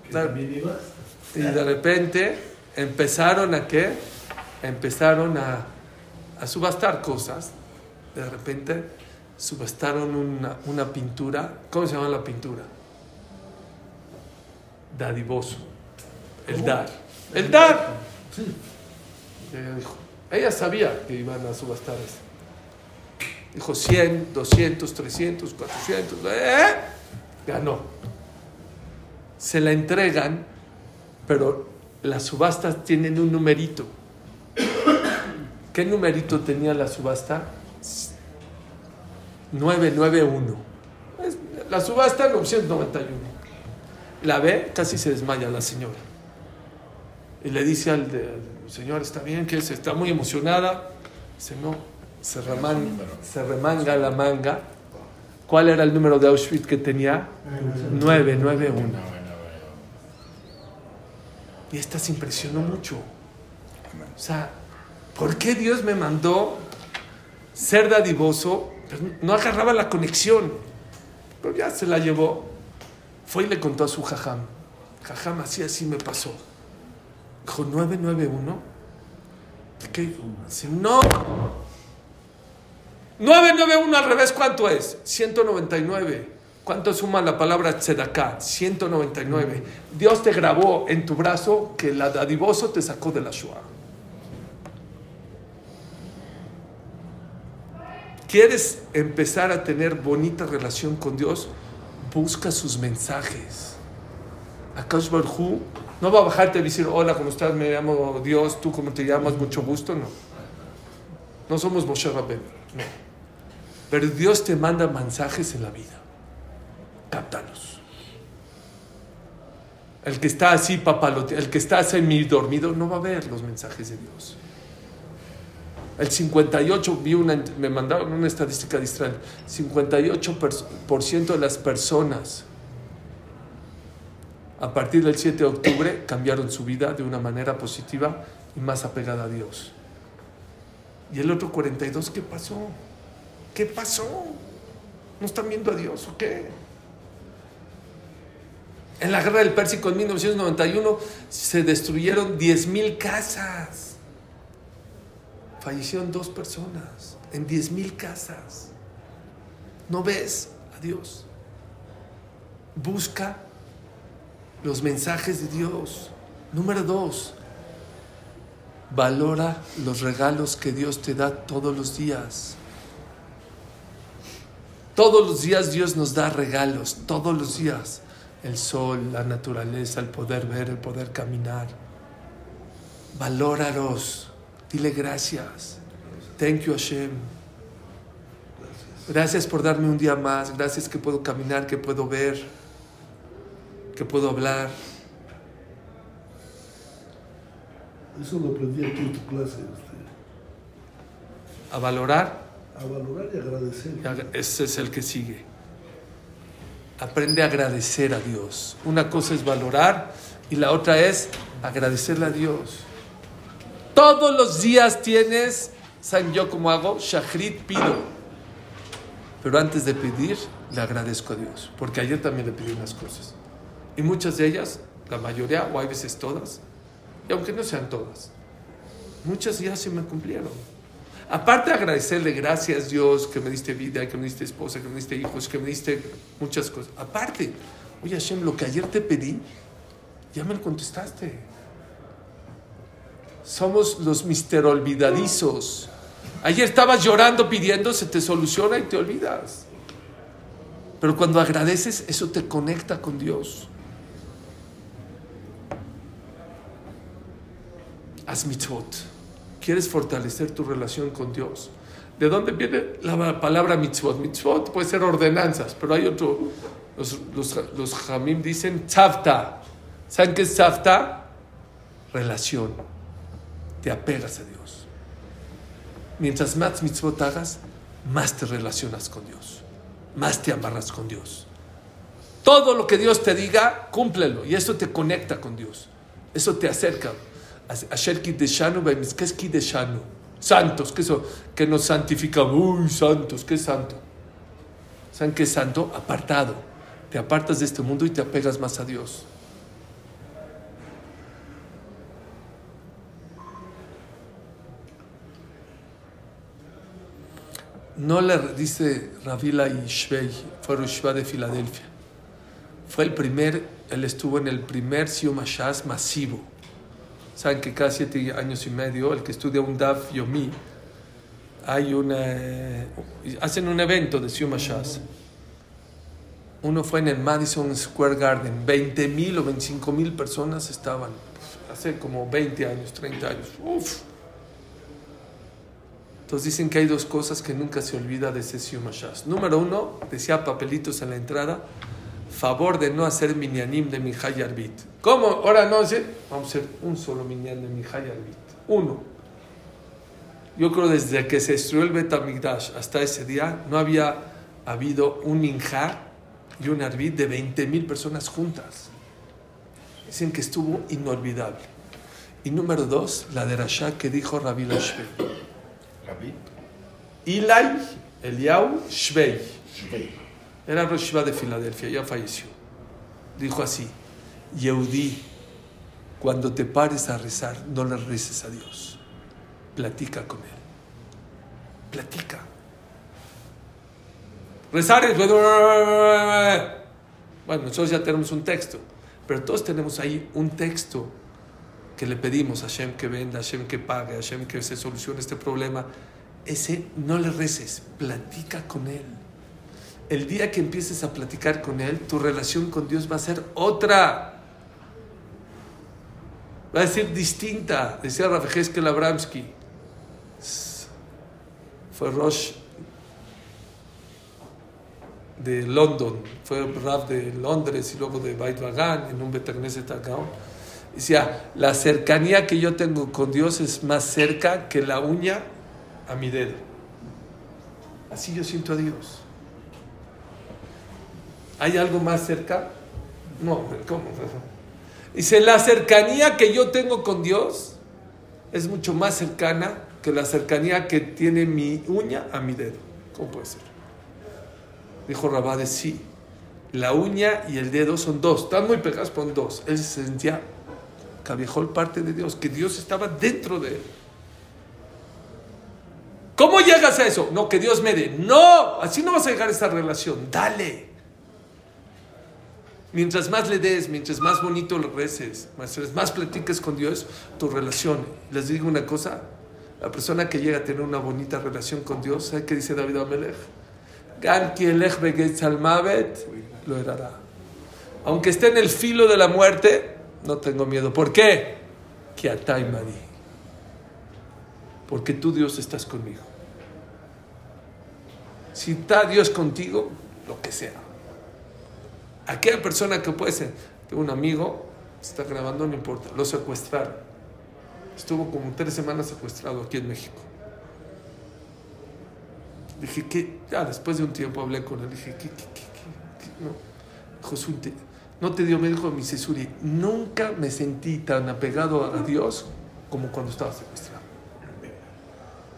¿Que 0.04 0.14
también 0.14 0.56
ibas? 0.56 0.78
Y 1.36 1.42
de 1.42 1.64
repente 1.64 2.40
empezaron 2.78 3.54
a 3.54 3.68
qué? 3.68 3.94
Empezaron 4.64 5.38
a, 5.38 5.66
a 6.40 6.48
subastar 6.48 7.02
cosas. 7.02 7.52
De 8.16 8.28
repente 8.30 8.92
subastaron 9.38 10.16
una, 10.16 10.56
una 10.68 10.86
pintura. 10.86 11.54
¿Cómo 11.70 11.86
se 11.86 11.96
llama 11.96 12.08
la 12.08 12.24
pintura? 12.24 12.64
Dadivoso. 14.98 15.75
El 16.48 16.64
dar. 16.66 16.86
El 17.34 17.52
dar. 17.52 17.96
Ella 19.54 19.76
dijo, 19.76 19.96
ella 20.32 20.52
sabía 20.52 21.06
que 21.08 21.16
iban 21.16 21.46
a 21.48 21.54
subastar 21.54 21.96
eso. 21.96 22.18
Dijo 23.54 23.74
100, 23.74 24.34
200, 24.34 24.94
300, 24.94 25.54
400. 25.54 26.20
¿eh? 26.26 26.66
Ganó. 27.48 27.80
Se 29.38 29.60
la 29.60 29.72
entregan 29.72 30.46
pero 31.28 31.68
las 32.04 32.22
subastas 32.24 32.84
tienen 32.84 33.18
un 33.20 33.32
numerito. 33.32 33.86
¿Qué 35.74 35.84
numerito 35.86 36.40
tenía 36.42 36.74
la 36.76 36.88
subasta? 36.88 37.44
991. 39.52 40.56
Es- 41.24 41.38
La 41.70 41.82
subasta 41.82 42.30
991. 42.30 43.08
La 44.24 44.40
ve, 44.40 44.72
casi 44.76 44.98
se 45.00 45.10
desmaya 45.12 45.50
la 45.50 45.62
señora. 45.62 45.94
Y 47.46 47.50
le 47.52 47.64
dice 47.64 47.92
al, 47.92 48.08
señor, 48.68 49.02
está 49.04 49.22
bien, 49.22 49.46
que 49.46 49.62
se 49.62 49.76
está 49.76 49.94
muy 49.94 50.10
emocionada. 50.10 50.90
Dice, 51.38 51.56
no, 51.62 51.76
se, 52.22 52.42
reman- 52.42 52.98
se 53.24 53.44
remanga 53.44 53.96
la 53.96 54.10
manga. 54.12 54.60
¿Cuál 55.48 55.70
era 55.70 55.84
el 55.84 55.94
número 55.94 56.18
de 56.18 56.28
Auschwitz 56.28 56.66
que 56.66 56.78
tenía? 56.78 57.28
991. 57.92 58.74
Bueno, 58.74 58.90
bueno, 58.90 58.90
bueno. 58.90 58.98
Y 61.72 61.78
esta 61.78 62.00
se 62.00 62.12
impresionó 62.14 62.62
mucho. 62.62 62.96
O 62.96 64.20
sea, 64.20 64.50
¿por 65.18 65.38
qué 65.38 65.54
Dios 65.56 65.84
me 65.84 65.94
mandó 65.94 66.58
ser 67.54 67.90
dadivoso? 67.90 68.72
Pero 68.90 69.02
no 69.22 69.34
agarraba 69.34 69.72
la 69.74 69.88
conexión. 69.90 70.52
Pero 71.44 71.56
ya 71.56 71.70
se 71.70 71.86
la 71.86 72.00
llevó. 72.00 72.46
Fue 73.28 73.44
y 73.44 73.48
le 73.48 73.60
contó 73.60 73.84
a 73.84 73.88
su 73.88 74.02
jajam. 74.02 74.40
Jajam, 75.04 75.42
así, 75.42 75.62
así 75.62 75.86
me 75.86 75.98
pasó. 75.98 76.34
Dijo, 77.46 77.64
991. 77.64 78.60
¿Qué? 79.92 80.14
Dice, 80.48 80.68
no. 80.70 81.02
991 83.20 83.98
al 83.98 84.10
revés, 84.10 84.32
¿cuánto 84.32 84.68
es? 84.68 84.98
199. 85.04 86.36
¿Cuánto 86.64 86.94
suma 86.94 87.22
la 87.22 87.38
palabra 87.38 87.78
tzedaká? 87.78 88.42
199. 88.42 89.64
Dios 89.98 90.24
te 90.24 90.32
grabó 90.32 90.86
en 90.90 91.06
tu 91.06 91.16
brazo 91.16 91.76
que 91.78 91.90
el 91.90 92.00
dadivoso 92.00 92.72
te 92.72 92.82
sacó 92.82 93.12
de 93.12 93.22
la 93.22 93.30
Shoah. 93.32 93.62
¿Quieres 98.28 98.82
empezar 98.94 99.52
a 99.52 99.64
tener 99.64 99.96
bonita 99.96 100.46
relación 100.46 100.96
con 100.96 101.16
Dios? 101.16 101.48
Busca 102.14 102.52
sus 102.52 102.80
mensajes. 102.80 103.76
Akash 104.76 105.10
Barhu 105.10 105.62
no 106.02 106.12
va 106.12 106.20
a 106.20 106.24
bajarte 106.24 106.60
y 106.60 106.62
decir, 106.62 106.88
hola, 106.92 107.14
¿cómo 107.14 107.30
estás? 107.30 107.54
Me 107.54 107.72
llamo 107.72 108.22
Dios, 108.24 108.60
¿tú 108.60 108.72
cómo 108.72 108.92
te 108.92 109.06
llamas? 109.06 109.38
Mucho 109.38 109.62
gusto, 109.62 109.96
no. 109.96 110.08
No 111.50 111.58
somos 111.58 111.86
Moshe 111.86 112.10
Rabbeinu, 112.10 112.44
no. 112.76 112.84
Pero 113.90 114.08
Dios 114.08 114.44
te 114.44 114.56
manda 114.56 114.88
mensajes 114.88 115.56
en 115.56 115.64
la 115.64 115.70
vida. 115.70 116.02
Cáptalos. 117.10 117.80
El 120.04 120.20
que 120.20 120.28
está 120.28 120.52
así 120.52 120.78
papalote, 120.78 121.36
el 121.36 121.50
que 121.50 121.58
está 121.58 121.84
semi 121.84 122.24
dormido, 122.26 122.72
no 122.72 122.90
va 122.90 122.98
a 122.98 123.00
ver 123.00 123.26
los 123.28 123.42
mensajes 123.42 123.90
de 123.90 123.98
Dios. 123.98 124.38
El 125.98 126.12
58, 126.12 126.98
vi 126.98 127.14
una, 127.14 127.42
me 127.58 127.70
mandaron 127.70 128.12
una 128.12 128.28
estadística 128.28 128.78
de 128.78 128.84
Israel, 128.84 129.16
58% 129.48 131.26
de 131.26 131.38
las 131.38 131.58
personas 131.58 132.44
a 134.66 134.74
partir 134.74 135.04
del 135.04 135.16
7 135.16 135.38
de 135.38 135.46
octubre 135.46 136.06
cambiaron 136.08 136.52
su 136.52 136.66
vida 136.66 136.94
de 136.94 137.04
una 137.04 137.20
manera 137.20 137.56
positiva 137.56 138.26
y 138.56 138.60
más 138.60 138.84
apegada 138.84 139.26
a 139.26 139.28
Dios. 139.28 139.72
Y 141.14 141.20
el 141.20 141.30
otro 141.30 141.52
42, 141.52 142.10
¿qué 142.10 142.24
pasó? 142.24 142.70
¿Qué 143.54 143.68
pasó? 143.68 144.26
¿No 145.20 145.26
están 145.28 145.50
viendo 145.50 145.72
a 145.72 145.76
Dios 145.76 146.08
o 146.08 146.18
qué? 146.18 146.48
En 149.02 149.12
la 149.12 149.22
guerra 149.22 149.40
del 149.40 149.54
Pérsico 149.54 149.90
en 149.90 149.98
1991 149.98 150.98
se 151.30 151.62
destruyeron 151.62 152.40
10.000 152.40 152.98
casas. 152.98 153.98
Fallecieron 155.60 156.12
dos 156.12 156.30
personas 156.30 157.18
en 157.34 157.46
10.000 157.46 157.96
casas. 157.98 158.70
¿No 159.90 160.02
ves 160.02 160.50
a 160.76 160.82
Dios? 160.82 161.28
Busca 162.76 163.45
los 164.66 164.82
mensajes 164.82 165.42
de 165.42 165.58
Dios. 165.60 166.10
Número 166.52 166.82
dos, 166.82 167.36
valora 168.90 169.62
los 169.86 170.02
regalos 170.02 170.56
que 170.56 170.72
Dios 170.72 171.04
te 171.04 171.14
da 171.14 171.30
todos 171.46 171.78
los 171.78 171.96
días. 171.98 172.56
Todos 174.96 175.28
los 175.28 175.42
días 175.44 175.72
Dios 175.72 175.96
nos 175.96 176.16
da 176.16 176.30
regalos, 176.30 176.98
todos 177.06 177.38
los 177.38 177.60
días. 177.60 178.02
El 178.44 178.58
sol, 178.58 179.12
la 179.14 179.24
naturaleza, 179.24 180.00
el 180.00 180.08
poder 180.08 180.48
ver, 180.48 180.70
el 180.70 180.78
poder 180.78 181.12
caminar. 181.12 181.68
Valóralos. 183.20 184.32
Dile 184.72 184.92
gracias. 184.92 185.78
Thank 186.40 186.62
you 186.62 186.74
Hashem. 186.74 187.12
Gracias 189.08 189.46
por 189.46 189.62
darme 189.62 189.90
un 189.90 189.98
día 189.98 190.16
más. 190.16 190.58
Gracias 190.58 190.90
que 190.90 190.98
puedo 190.98 191.22
caminar, 191.22 191.68
que 191.68 191.78
puedo 191.78 192.08
ver, 192.08 192.44
que 193.96 194.06
puedo 194.06 194.30
hablar. 194.30 194.70
Eso 198.22 198.40
lo 198.40 198.50
aprendí 198.52 198.86
aquí 198.86 199.00
en 199.00 199.14
tu 199.14 199.26
clase. 199.28 199.60
Este, 199.60 199.96
A 201.72 201.80
valorar. 201.80 202.46
a 202.80 202.86
valorar 202.86 203.30
y 203.34 203.38
agradecer. 203.38 203.94
Ese 204.34 204.64
es 204.66 204.78
el 204.78 204.92
que 204.92 205.02
sigue. 205.02 205.44
Aprende 207.00 207.42
a 207.44 207.46
agradecer 207.46 208.14
a 208.14 208.20
Dios. 208.20 208.78
Una 208.86 209.10
cosa 209.10 209.34
es 209.34 209.44
valorar 209.44 210.14
y 210.50 210.56
la 210.56 210.72
otra 210.72 210.98
es 210.98 211.30
agradecerle 211.62 212.26
a 212.26 212.30
Dios. 212.30 212.80
Todos 213.94 214.36
los 214.36 214.62
días 214.62 215.02
tienes, 215.02 215.72
¿saben 216.02 216.34
yo 216.34 216.50
cómo 216.50 216.70
hago? 216.72 216.98
Shachrit 217.00 217.62
pido. 217.64 217.96
Pero 219.44 219.60
antes 219.60 219.86
de 219.86 219.94
pedir, 219.94 220.38
le 220.74 220.82
agradezco 220.82 221.34
a 221.34 221.36
Dios. 221.36 221.70
Porque 221.78 222.02
ayer 222.02 222.22
también 222.22 222.48
le 222.48 222.54
pedí 222.54 222.72
unas 222.72 222.94
cosas. 222.94 223.34
Y 223.98 224.02
muchas 224.02 224.38
de 224.38 224.48
ellas, 224.48 224.80
la 225.10 225.18
mayoría, 225.18 225.70
o 225.74 225.80
hay 225.80 225.88
veces 225.88 226.18
todas, 226.18 226.60
y 227.28 227.34
aunque 227.34 227.54
no 227.54 227.64
sean 227.64 227.90
todas, 227.90 228.30
muchas 229.24 229.60
ya 229.60 229.76
se 229.76 229.90
me 229.90 230.04
cumplieron. 230.04 230.52
Aparte 231.30 231.72
de 231.72 231.78
agradecerle 231.78 232.34
gracias 232.34 232.90
Dios 232.90 233.28
que 233.28 233.40
me 233.40 233.50
diste 233.50 233.74
vida, 233.74 234.08
que 234.08 234.16
me 234.16 234.26
diste 234.26 234.44
esposa, 234.44 234.80
que 234.80 234.88
me 234.88 234.96
diste 234.96 235.16
hijos, 235.16 235.48
que 235.48 235.58
me 235.58 235.68
diste 235.68 236.02
muchas 236.40 236.70
cosas. 236.70 236.92
Aparte, 236.98 237.52
oye 238.04 238.14
Hashem, 238.16 238.44
lo 238.44 238.56
que 238.56 238.66
ayer 238.66 238.86
te 238.88 239.02
pedí, 239.02 239.40
ya 240.34 240.44
me 240.44 240.54
lo 240.54 240.62
contestaste. 240.62 241.40
Somos 243.44 244.00
los 244.00 244.26
mister 244.26 244.66
olvidadizos. 244.66 245.90
Ayer 246.44 246.66
estabas 246.66 247.04
llorando 247.04 247.50
pidiendo, 247.50 247.94
se 247.94 248.06
te 248.06 248.22
soluciona 248.22 248.78
y 248.78 248.84
te 248.84 248.98
olvidas. 248.98 249.66
Pero 251.00 251.16
cuando 251.16 251.40
agradeces, 251.40 252.04
eso 252.08 252.30
te 252.30 252.48
conecta 252.48 253.02
con 253.02 253.18
Dios. 253.18 253.68
Haz 258.28 258.46
mitzvot. 258.46 258.86
¿Quieres 259.62 259.90
fortalecer 259.90 260.52
tu 260.52 260.64
relación 260.64 261.10
con 261.10 261.34
Dios? 261.34 261.70
¿De 262.20 262.30
dónde 262.30 262.52
viene 262.52 262.98
la 263.02 263.40
palabra 263.40 263.76
mitzvot? 263.76 264.20
Mitzvot 264.20 264.72
puede 264.72 264.88
ser 264.88 265.04
ordenanzas, 265.04 265.76
pero 265.80 265.94
hay 265.94 266.08
otro. 266.08 266.52
Los, 266.98 267.20
los, 267.36 267.60
los 267.76 267.94
jamim 267.94 268.42
dicen 268.42 268.88
tzavta. 268.88 269.62
¿Saben 270.08 270.34
qué 270.34 270.44
es 270.44 270.54
tzavta? 270.54 271.26
Relación. 272.14 272.72
Te 273.82 273.92
apegas 273.92 274.40
a 274.40 274.44
Dios. 274.44 274.86
Mientras 276.20 276.56
más 276.56 276.82
mitzvot 276.82 277.22
hagas, 277.22 277.60
más 278.12 278.38
te 278.38 278.46
relacionas 278.46 279.10
con 279.10 279.26
Dios. 279.26 279.62
Más 280.16 280.42
te 280.42 280.54
amarras 280.54 280.92
con 280.92 281.08
Dios. 281.08 281.46
Todo 282.44 282.76
lo 282.76 282.88
que 282.88 282.98
Dios 282.98 283.24
te 283.24 283.36
diga, 283.36 283.90
cúmplelo. 283.92 284.46
Y 284.46 284.56
eso 284.56 284.76
te 284.76 284.92
conecta 284.92 285.42
con 285.42 285.56
Dios. 285.56 285.90
Eso 286.34 286.56
te 286.56 286.70
acerca. 286.70 287.12
Asher 287.68 288.22
Kideshanu, 288.22 288.84
¿qué 288.84 289.24
es 289.24 289.34
Kideshanu? 289.34 290.00
Santos, 290.40 290.92
¿qué 290.92 291.02
es 291.02 291.08
eso? 291.08 291.26
Que 291.56 291.66
nos 291.66 291.86
santificamos. 291.86 292.54
Uy, 292.54 292.90
santos, 292.90 293.44
¿qué 293.44 293.58
santo? 293.58 293.96
¿Saben 295.12 295.34
qué 295.34 295.46
santo? 295.46 295.92
Apartado. 295.96 296.56
Te 297.10 297.18
apartas 297.18 297.60
de 297.60 297.66
este 297.66 297.82
mundo 297.82 298.06
y 298.06 298.10
te 298.10 298.22
apegas 298.22 298.60
más 298.60 298.80
a 298.80 298.86
Dios. 298.86 299.26
No 307.98 308.20
le 308.20 308.38
dice 308.58 309.12
Ravila 309.24 309.70
y 309.70 309.88
Shvei, 309.88 310.30
fue 310.62 310.76
Roshva 310.76 311.14
de 311.14 311.24
Filadelfia. 311.24 311.86
Fue 312.90 313.06
el 313.06 313.14
primer, 313.14 313.64
él 313.90 314.04
estuvo 314.04 314.38
en 314.38 314.50
el 314.50 314.60
primer 314.60 315.08
Sium 315.08 315.40
Hashaz 315.40 315.86
masivo. 315.86 316.44
Saben 317.36 317.60
que 317.60 317.74
cada 317.74 317.92
siete 317.92 318.32
años 318.32 318.66
y 318.66 318.70
medio, 318.70 319.14
el 319.14 319.22
que 319.22 319.32
estudia 319.32 319.60
un 319.60 319.78
Daf 319.78 320.14
Yomi, 320.14 320.50
hay 321.68 321.94
una, 321.94 322.16
hacen 323.42 323.68
un 323.68 323.80
evento 323.80 324.20
de 324.20 324.30
Sium 324.30 324.52
Hashaz. 324.54 325.02
Uno 326.62 326.84
fue 326.84 327.00
en 327.00 327.10
el 327.10 327.18
Madison 327.18 327.76
Square 327.76 328.16
Garden, 328.16 328.66
20 328.66 329.08
mil 329.10 329.38
o 329.38 329.44
25 329.44 329.92
mil 329.92 330.14
personas 330.14 330.70
estaban, 330.70 331.12
hace 331.72 331.98
como 332.00 332.30
20 332.30 332.66
años, 332.68 332.94
30 332.94 333.28
años. 333.28 333.48
Uf. 333.64 334.00
Entonces 336.22 336.46
dicen 336.46 336.70
que 336.70 336.80
hay 336.80 336.88
dos 336.88 337.06
cosas 337.06 337.42
que 337.42 337.54
nunca 337.54 337.82
se 337.82 337.98
olvida 337.98 338.32
de 338.32 338.40
ese 338.40 338.60
Sium 338.60 338.86
Hashaz. 338.86 339.28
Número 339.28 339.60
uno, 339.60 340.00
decía 340.10 340.44
papelitos 340.44 341.02
en 341.02 341.10
la 341.12 341.18
entrada, 341.18 341.60
favor 342.36 342.78
de 342.78 342.90
no 342.90 343.06
hacer 343.06 343.36
minyanim 343.36 343.90
de 343.90 344.00
Mijay 344.00 344.42
Arbit. 344.42 344.72
¿Cómo? 345.02 345.28
Ahora 345.28 345.70
no 345.70 345.86
sé. 345.86 346.06
Vamos 346.30 346.48
a 346.48 346.50
hacer 346.50 346.68
un 346.82 346.98
solo 346.98 347.24
minyan 347.24 347.62
de 347.62 347.68
Mijay 347.68 348.04
Arbit. 348.04 348.46
Uno. 348.68 349.16
Yo 350.58 350.72
creo 350.72 350.88
desde 350.88 351.28
que 351.28 351.40
se 351.40 351.54
destruyó 351.54 351.84
el 351.84 351.92
Bet 351.92 352.14
Amigdash 352.14 352.72
hasta 352.78 353.02
ese 353.02 353.26
día 353.26 353.66
no 353.70 353.78
había 353.78 354.16
habido 354.66 355.22
un 355.24 355.42
minja 355.42 356.00
y 356.64 356.70
un 356.70 356.82
arbit 356.82 357.16
de 357.16 357.28
20 357.28 357.68
mil 357.68 357.86
personas 357.86 358.30
juntas. 358.30 358.90
Dicen 360.08 360.32
que 360.32 360.42
estuvo 360.42 360.82
inolvidable. 360.90 361.60
Y 362.46 362.52
número 362.52 362.86
dos, 362.86 363.28
la 363.34 363.46
de 363.46 363.58
Rasha 363.58 363.98
que 363.98 364.10
dijo 364.10 364.40
Rabbi 364.40 364.64
Shvei. 364.64 365.06
Rabí, 366.08 366.34
Ilai 367.26 367.78
Eliau 368.24 368.82
Shvei. 368.90 369.42
Shvei. 369.76 370.25
Era 370.68 370.86
Rosh 370.86 371.14
de 371.14 371.34
Filadelfia, 371.34 371.90
ya 371.90 372.04
falleció. 372.04 372.46
Dijo 373.38 373.62
así, 373.62 373.88
Yehudí, 374.58 375.22
cuando 376.20 376.54
te 376.54 376.66
pares 376.66 377.10
a 377.10 377.18
rezar, 377.18 377.56
no 377.68 377.84
le 377.84 377.98
reces 377.98 378.44
a 378.46 378.50
Dios. 378.50 378.98
Platica 379.76 380.28
con 380.28 380.40
Él. 380.40 380.46
Platica. 381.92 382.40
Rezar 384.74 385.06
es... 385.06 385.18
Bueno, 387.46 387.64
nosotros 387.64 387.92
ya 387.92 388.02
tenemos 388.02 388.32
un 388.32 388.44
texto, 388.44 388.80
pero 389.28 389.44
todos 389.44 389.64
tenemos 389.64 390.00
ahí 390.00 390.30
un 390.34 390.50
texto 390.50 391.10
que 391.96 392.08
le 392.08 392.16
pedimos 392.16 392.64
a 392.64 392.68
Hashem 392.68 392.94
que 392.94 393.08
venda, 393.08 393.40
a 393.40 393.42
Hashem 393.44 393.68
que 393.68 393.78
pague, 393.78 394.14
a 394.14 394.16
Hashem 394.16 394.48
que 394.48 394.62
se 394.62 394.76
solucione 394.76 395.20
este 395.20 395.36
problema. 395.36 395.86
ese 396.46 396.88
no 396.98 397.18
le 397.18 397.30
reces, 397.30 397.84
platica 397.98 398.68
con 398.68 398.88
él. 398.88 399.04
El 400.10 400.28
día 400.28 400.52
que 400.52 400.60
empieces 400.60 401.04
a 401.04 401.14
platicar 401.14 401.62
con 401.62 401.82
él, 401.82 402.00
tu 402.00 402.20
relación 402.20 402.70
con 402.70 402.88
Dios 402.88 403.12
va 403.12 403.16
a 403.16 403.20
ser 403.20 403.44
otra. 403.56 404.36
Va 406.76 406.82
a 406.82 406.88
ser 406.88 407.14
distinta, 407.14 408.00
decía 408.04 408.28
Rafael 408.28 408.88
Abramsky. 408.88 409.46
Fue 411.98 412.12
Rosh 412.12 412.52
de 415.38 415.64
London, 415.64 416.18
fue 416.44 416.66
Rav 416.84 417.08
de 417.08 417.34
Londres 417.34 417.94
y 417.96 417.98
luego 417.98 418.20
de 418.20 418.34
Beit 418.34 418.60
Vagan 418.60 419.10
en 419.10 419.22
un 419.22 419.32
Betagneset. 419.32 419.92
Decía, 420.94 421.52
la 421.56 421.74
cercanía 421.74 422.46
que 422.46 422.60
yo 422.60 422.76
tengo 422.76 423.12
con 423.12 423.32
Dios 423.32 423.60
es 423.60 423.84
más 423.84 424.04
cerca 424.04 424.70
que 424.70 424.82
la 424.82 425.00
uña 425.00 425.44
a 426.08 426.16
mi 426.16 426.30
dedo. 426.30 426.54
Así 428.12 428.34
yo 428.34 428.44
siento 428.44 428.74
a 428.74 428.76
Dios. 428.76 429.25
¿Hay 431.60 431.78
algo 431.78 432.00
más 432.00 432.26
cerca? 432.26 432.70
No, 433.42 433.66
¿cómo? 433.88 434.04
Dice, 435.14 435.40
la 435.40 435.60
cercanía 435.60 436.38
que 436.38 436.54
yo 436.54 436.72
tengo 436.72 437.04
con 437.04 437.24
Dios 437.24 437.76
es 438.52 438.68
mucho 438.68 438.94
más 438.94 439.16
cercana 439.16 439.80
que 440.02 440.12
la 440.12 440.26
cercanía 440.26 440.88
que 440.88 441.00
tiene 441.00 441.46
mi 441.46 441.84
uña 441.88 442.28
a 442.32 442.40
mi 442.40 442.54
dedo. 442.54 442.78
¿Cómo 443.16 443.32
puede 443.32 443.46
ser? 443.46 443.62
Dijo 445.08 445.30
Rabade, 445.30 445.66
sí. 445.66 446.02
La 446.74 446.94
uña 446.94 447.44
y 447.48 447.58
el 447.58 447.72
dedo 447.72 447.96
son 447.98 448.20
dos, 448.20 448.44
están 448.44 448.68
muy 448.68 448.78
pegados, 448.78 449.12
son 449.16 449.34
dos. 449.34 449.64
Él 449.68 449.78
se 449.78 450.04
sentía 450.04 450.42
cabejol 451.24 451.74
parte 451.74 452.02
de 452.02 452.14
Dios, 452.14 452.36
que 452.36 452.50
Dios 452.50 452.78
estaba 452.78 453.08
dentro 453.08 453.60
de 453.60 453.70
él. 453.70 453.82
¿Cómo 456.36 456.60
llegas 456.60 457.00
a 457.00 457.08
eso? 457.08 457.30
No, 457.32 457.48
que 457.48 457.60
Dios 457.60 457.82
me 457.82 457.94
dé. 457.94 458.10
No, 458.10 458.82
así 458.82 459.02
no 459.02 459.14
vas 459.14 459.26
a 459.26 459.32
llegar 459.32 459.48
a 459.48 459.52
esta 459.52 459.70
relación. 459.70 460.30
Dale. 460.30 460.95
Mientras 462.96 463.30
más 463.30 463.50
le 463.50 463.60
des, 463.60 463.90
mientras 463.90 464.22
más 464.22 464.42
bonito 464.42 464.78
lo 464.78 464.90
reces, 464.90 465.50
mientras 465.58 465.94
más 465.94 466.14
platiques 466.14 466.62
con 466.62 466.78
Dios, 466.78 467.06
tu 467.38 467.50
relación. 467.50 468.06
Les 468.32 468.48
digo 468.48 468.70
una 468.70 468.86
cosa, 468.86 469.22
la 469.82 469.92
persona 469.92 470.30
que 470.30 470.40
llega 470.40 470.60
a 470.60 470.64
tener 470.64 470.80
una 470.80 471.00
bonita 471.00 471.40
relación 471.40 471.82
con 471.82 472.02
Dios, 472.02 472.28
¿sabe 472.28 472.46
qué 472.46 472.56
dice 472.56 472.74
David 472.74 472.96
Amelech? 472.96 473.36
lo 476.66 476.78
herará. 476.78 477.12
Aunque 478.06 478.30
esté 478.30 478.48
en 478.48 478.56
el 478.56 478.70
filo 478.70 479.10
de 479.10 479.18
la 479.18 479.28
muerte, 479.28 479.98
no 480.24 480.38
tengo 480.38 480.66
miedo. 480.66 480.94
¿Por 480.94 481.12
qué? 481.12 481.56
Porque 484.88 485.12
tú, 485.12 485.34
Dios, 485.34 485.60
estás 485.60 485.86
conmigo. 485.86 486.22
Si 488.54 488.72
está 488.72 489.04
Dios 489.04 489.30
contigo, 489.30 489.92
lo 490.30 490.42
que 490.42 490.54
sea. 490.54 490.85
Aquella 492.28 492.62
persona 492.62 493.02
que 493.02 493.12
puede 493.12 493.32
ser, 493.32 493.52
tengo 493.88 494.02
un 494.02 494.10
amigo, 494.10 494.66
está 495.02 495.24
grabando, 495.24 495.68
no 495.68 495.74
importa, 495.74 496.10
lo 496.16 496.26
secuestraron. 496.26 496.94
Estuvo 497.96 498.30
como 498.30 498.52
tres 498.56 498.74
semanas 498.74 499.08
secuestrado 499.08 499.62
aquí 499.62 499.78
en 499.78 499.88
México. 499.88 500.22
Dije, 502.82 503.08
¿qué? 503.08 503.40
Ya 503.50 503.64
después 503.64 503.98
de 503.98 504.04
un 504.04 504.12
tiempo 504.12 504.42
hablé 504.42 504.64
con 504.66 504.80
él. 504.82 504.90
Dije, 504.90 505.16
¿qué? 505.18 505.30
qué, 505.30 505.36
qué, 505.38 506.44
No. 506.44 506.52
Josué, 507.28 507.54
no 508.22 508.34
te 508.34 508.44
dio, 508.44 508.60
me 508.60 508.70
dijo 508.70 508.92
mi 508.92 509.04
Sesuri, 509.04 509.50
nunca 509.62 510.32
me 510.38 510.50
sentí 510.52 511.00
tan 511.00 511.28
apegado 511.30 511.94
a 511.94 512.02
Dios 512.04 512.46
como 512.90 513.08
cuando 513.10 513.32
estaba 513.32 513.52
secuestrado. 513.52 514.04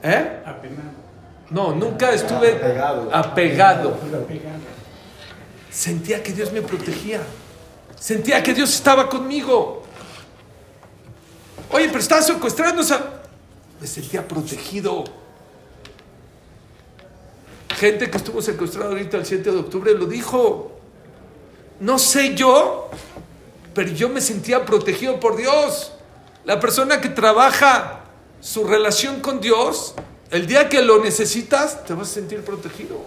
¿Eh? 0.03 0.43
Apenado. 0.45 1.07
No, 1.49 1.73
nunca 1.73 2.11
estuve 2.11 2.55
Apegado. 2.55 3.13
apegado. 3.13 3.97
Sentía 5.77 6.23
que 6.23 6.33
Dios 6.33 6.51
me 6.51 6.63
protegía. 6.63 7.21
Sentía 7.99 8.41
que 8.41 8.51
Dios 8.51 8.73
estaba 8.73 9.07
conmigo. 9.07 9.83
Oye, 11.69 11.85
pero 11.85 11.99
estaba 11.99 12.23
secuestrando. 12.23 12.81
Me 13.79 13.85
sentía 13.85 14.27
protegido. 14.27 15.03
Gente 17.75 18.09
que 18.09 18.17
estuvo 18.17 18.41
secuestrada 18.41 18.89
ahorita 18.89 19.17
el 19.17 19.25
7 19.27 19.51
de 19.51 19.57
octubre 19.57 19.93
lo 19.93 20.07
dijo. 20.07 20.71
No 21.79 21.99
sé 21.99 22.33
yo, 22.33 22.89
pero 23.75 23.91
yo 23.91 24.09
me 24.09 24.19
sentía 24.19 24.65
protegido 24.65 25.19
por 25.19 25.37
Dios. 25.37 25.91
La 26.43 26.59
persona 26.59 26.99
que 27.01 27.09
trabaja 27.09 27.99
su 28.41 28.63
relación 28.63 29.19
con 29.19 29.39
Dios, 29.41 29.93
el 30.31 30.47
día 30.47 30.69
que 30.69 30.81
lo 30.81 31.03
necesitas, 31.03 31.85
te 31.85 31.93
vas 31.93 32.09
a 32.09 32.13
sentir 32.15 32.43
protegido. 32.43 33.05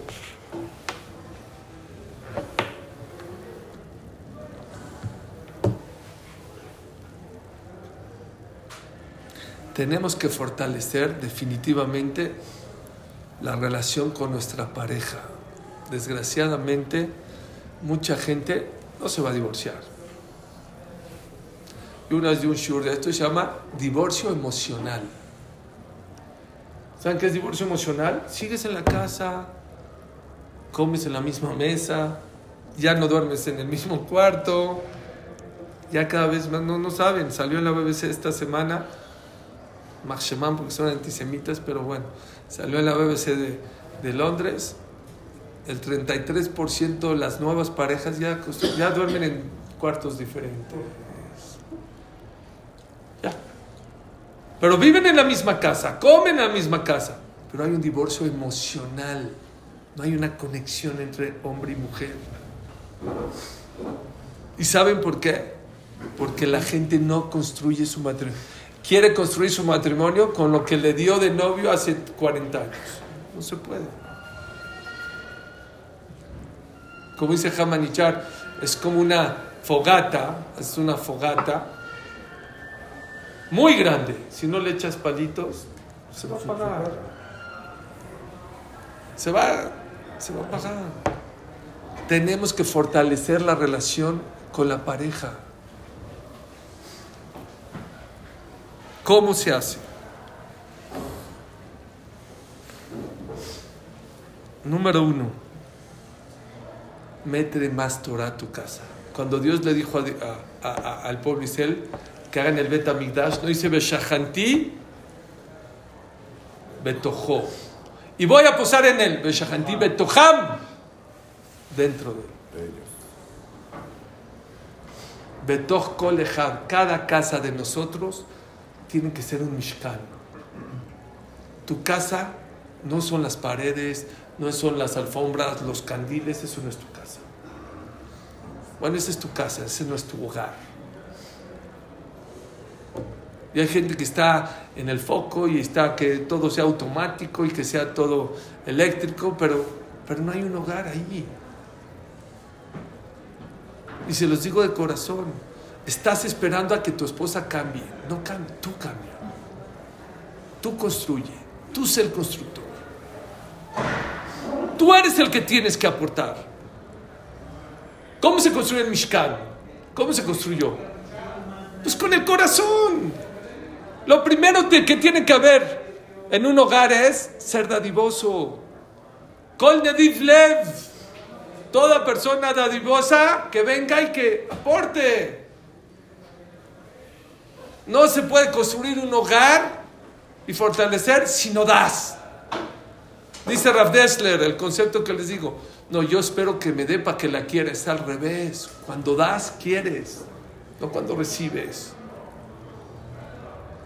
Tenemos 9.73 10.15
que 10.15 10.29
fortalecer 10.29 11.21
definitivamente 11.21 12.33
la 13.41 13.55
relación 13.55 14.11
con 14.11 14.31
nuestra 14.31 14.73
pareja. 14.73 15.19
Desgraciadamente, 15.89 17.09
mucha 17.81 18.15
gente 18.15 18.67
no 18.99 19.09
se 19.09 19.21
va 19.21 19.29
a 19.29 19.33
divorciar. 19.33 19.79
Y 22.09 22.13
una 22.13 22.29
vez 22.31 22.41
de 22.41 22.47
un 22.47 22.55
shur 22.55 22.83
de 22.83 22.93
esto 22.93 23.11
se 23.11 23.23
llama 23.23 23.53
divorcio 23.79 24.29
emocional. 24.29 25.01
¿Saben 26.99 27.17
qué 27.17 27.27
es 27.27 27.33
divorcio 27.33 27.65
emocional? 27.65 28.23
Sigues 28.27 28.65
en 28.65 28.73
la 28.73 28.83
casa, 28.83 29.47
comes 30.71 31.05
en 31.05 31.13
la 31.13 31.21
misma 31.21 31.53
mesa, 31.53 32.19
ya 32.77 32.93
no 32.93 33.07
duermes 33.07 33.47
en 33.47 33.59
el 33.59 33.67
mismo 33.67 34.05
cuarto, 34.05 34.81
ya 35.91 36.07
cada 36.07 36.27
vez 36.27 36.49
más, 36.49 36.61
no, 36.61 36.77
no 36.77 36.91
saben, 36.91 37.31
salió 37.31 37.57
en 37.57 37.65
la 37.65 37.71
BBC 37.71 38.03
esta 38.03 38.31
semana, 38.31 38.85
Marcheman 40.05 40.57
porque 40.57 40.71
son 40.71 40.87
antisemitas, 40.87 41.59
pero 41.59 41.81
bueno, 41.81 42.05
salió 42.47 42.79
en 42.79 42.85
la 42.85 42.93
BBC 42.93 43.35
de, 43.35 43.59
de 44.01 44.13
Londres, 44.13 44.75
el 45.67 45.79
33% 45.81 46.99
de 46.99 47.15
las 47.15 47.39
nuevas 47.39 47.69
parejas 47.69 48.19
ya, 48.19 48.39
ya 48.77 48.91
duermen 48.91 49.23
en 49.23 49.43
cuartos 49.79 50.17
diferentes. 50.17 50.73
Ya. 53.23 53.33
Pero 54.59 54.77
viven 54.77 55.05
en 55.05 55.15
la 55.15 55.23
misma 55.23 55.59
casa, 55.59 55.99
comen 55.99 56.39
en 56.39 56.47
la 56.47 56.53
misma 56.53 56.83
casa, 56.83 57.17
pero 57.51 57.63
hay 57.63 57.71
un 57.71 57.81
divorcio 57.81 58.25
emocional, 58.25 59.31
no 59.95 60.03
hay 60.03 60.15
una 60.15 60.37
conexión 60.37 60.99
entre 60.99 61.35
hombre 61.43 61.73
y 61.73 61.75
mujer. 61.75 62.15
¿Y 64.57 64.65
saben 64.65 65.01
por 65.01 65.19
qué? 65.19 65.53
Porque 66.17 66.47
la 66.47 66.61
gente 66.61 66.97
no 66.97 67.29
construye 67.29 67.85
su 67.85 67.99
matrimonio. 67.99 68.39
Quiere 68.87 69.13
construir 69.13 69.51
su 69.51 69.63
matrimonio 69.63 70.33
con 70.33 70.51
lo 70.51 70.65
que 70.65 70.77
le 70.77 70.93
dio 70.93 71.19
de 71.19 71.29
novio 71.29 71.71
hace 71.71 71.95
40 71.95 72.57
años. 72.57 72.75
No 73.35 73.41
se 73.41 73.55
puede. 73.55 73.85
Como 77.17 77.33
dice 77.33 77.51
Hamanichar, 77.61 78.27
es 78.61 78.75
como 78.75 78.99
una 78.99 79.37
fogata, 79.61 80.37
es 80.59 80.77
una 80.77 80.97
fogata 80.97 81.67
muy 83.51 83.75
grande. 83.75 84.17
Si 84.31 84.47
no 84.47 84.59
le 84.59 84.71
echas 84.71 84.95
palitos, 84.95 85.65
se 86.11 86.27
va 86.27 86.37
a 86.37 86.39
apagar. 86.39 86.91
Se 89.15 89.31
va, 89.31 89.71
se 90.17 90.33
va 90.33 90.41
a 90.41 90.45
apagar. 90.45 90.83
Tenemos 92.07 92.53
que 92.53 92.63
fortalecer 92.63 93.41
la 93.41 93.55
relación 93.55 94.21
con 94.51 94.67
la 94.67 94.83
pareja. 94.83 95.33
¿Cómo 99.03 99.33
se 99.33 99.51
hace? 99.53 99.77
Número 104.63 105.01
uno, 105.01 105.25
mete 107.25 107.67
más 107.69 108.01
Torah 108.01 108.27
a 108.27 108.37
tu 108.37 108.51
casa. 108.51 108.81
Cuando 109.15 109.39
Dios 109.39 109.65
le 109.65 109.73
dijo 109.73 109.99
a- 109.99 110.67
a- 110.67 110.71
a- 110.73 111.01
al 111.07 111.19
pueblo 111.19 111.43
Israel 111.43 111.87
que 112.31 112.39
hagan 112.39 112.57
el 112.59 112.67
Bet 112.67 112.87
Amigdash, 112.87 113.39
no 113.41 113.47
dice 113.47 113.69
Beshahanti, 113.69 114.73
Betojo. 116.83 117.43
Y 118.17 118.25
voy 118.25 118.45
a 118.45 118.55
posar 118.55 118.85
en 118.85 119.01
él, 119.01 119.17
Beshahanti, 119.23 119.75
Betoham, 119.75 120.57
dentro 121.75 122.13
de 122.53 122.63
él. 122.63 122.71
Betoch 125.45 125.95
Kol 125.95 126.19
Echad, 126.19 126.59
cada 126.67 127.07
casa 127.07 127.39
de 127.39 127.51
nosotros 127.51 128.25
tiene 128.91 129.13
que 129.13 129.21
ser 129.21 129.41
un 129.41 129.55
Mishkan. 129.55 129.99
Tu 131.65 131.81
casa 131.81 132.33
no 132.83 132.99
son 132.99 133.23
las 133.23 133.37
paredes, 133.37 134.07
no 134.37 134.51
son 134.51 134.77
las 134.77 134.97
alfombras, 134.97 135.61
los 135.61 135.81
candiles, 135.81 136.43
eso 136.43 136.61
no 136.61 136.69
es 136.69 136.77
tu 136.77 136.91
casa. 136.91 137.19
Bueno, 138.79 138.97
esa 138.97 139.11
es 139.11 139.17
tu 139.17 139.31
casa, 139.31 139.65
ese 139.65 139.85
no 139.85 139.95
es 139.95 140.03
tu 140.03 140.23
hogar. 140.25 140.53
Y 143.53 143.59
hay 143.59 143.67
gente 143.67 143.95
que 143.95 144.03
está 144.03 144.67
en 144.75 144.89
el 144.89 144.99
foco 144.99 145.47
y 145.47 145.59
está 145.59 145.95
que 145.95 146.17
todo 146.17 146.49
sea 146.49 146.63
automático 146.63 147.45
y 147.45 147.49
que 147.49 147.63
sea 147.63 147.93
todo 147.93 148.35
eléctrico, 148.65 149.35
pero, 149.37 149.65
pero 150.07 150.21
no 150.21 150.31
hay 150.31 150.41
un 150.41 150.55
hogar 150.55 150.87
ahí. 150.87 151.25
Y 154.09 154.13
se 154.13 154.27
los 154.27 154.43
digo 154.43 154.61
de 154.61 154.73
corazón, 154.73 155.25
estás 155.85 156.25
esperando 156.25 156.75
a 156.75 156.81
que 156.81 156.91
tu 156.91 157.05
esposa 157.05 157.47
cambie. 157.47 157.83
No 158.09 158.23
cambie, 158.23 158.55
tú 158.61 158.71
cambia. 158.77 159.11
Tú 160.61 160.77
construye, 160.77 161.33
tú 161.73 161.85
sé 161.85 162.01
el 162.01 162.11
constructor. 162.11 162.63
Tú 164.77 164.93
eres 164.93 165.17
el 165.19 165.29
que 165.29 165.41
tienes 165.41 165.77
que 165.77 165.87
aportar. 165.87 166.35
¿Cómo 168.19 168.39
se 168.39 168.51
construye 168.51 168.83
el 168.83 168.89
Mishkan? 168.89 169.37
¿Cómo 169.93 170.13
se 170.13 170.23
construyó? 170.23 170.75
Pues 171.83 171.95
con 171.95 172.13
el 172.13 172.23
corazón. 172.23 173.11
Lo 174.05 174.23
primero 174.23 174.69
que 174.69 174.81
tiene 174.81 175.25
que 175.25 175.33
haber 175.33 175.81
en 176.31 176.45
un 176.45 176.57
hogar 176.57 176.91
es 176.91 177.31
ser 177.37 177.67
dadivoso. 177.67 178.59
Kol 179.57 179.83
lev. 179.83 180.67
Toda 181.71 182.03
persona 182.03 182.53
dadivosa 182.53 183.49
que 183.51 183.61
venga 183.63 184.01
y 184.01 184.11
que 184.11 184.47
aporte. 184.49 185.40
No 187.87 188.07
se 188.07 188.23
puede 188.23 188.51
construir 188.51 188.99
un 188.99 189.13
hogar 189.13 189.81
y 190.47 190.53
fortalecer 190.53 191.27
si 191.27 191.51
no 191.51 191.65
das. 191.65 192.17
Dice 193.45 193.71
Rav 193.71 193.91
Dessler, 193.91 194.41
el 194.43 194.55
concepto 194.55 195.03
que 195.03 195.13
les 195.13 195.27
digo. 195.27 195.57
No, 195.89 196.03
yo 196.03 196.19
espero 196.19 196.59
que 196.59 196.71
me 196.71 196.85
dé 196.85 196.99
para 196.99 197.17
que 197.17 197.27
la 197.27 197.45
quiera. 197.45 197.71
Es 197.71 197.87
al 197.87 197.99
revés. 197.99 198.69
Cuando 198.85 199.15
das, 199.15 199.55
quieres. 199.61 200.21
No 200.79 200.89
cuando 200.89 201.15
recibes. 201.15 201.93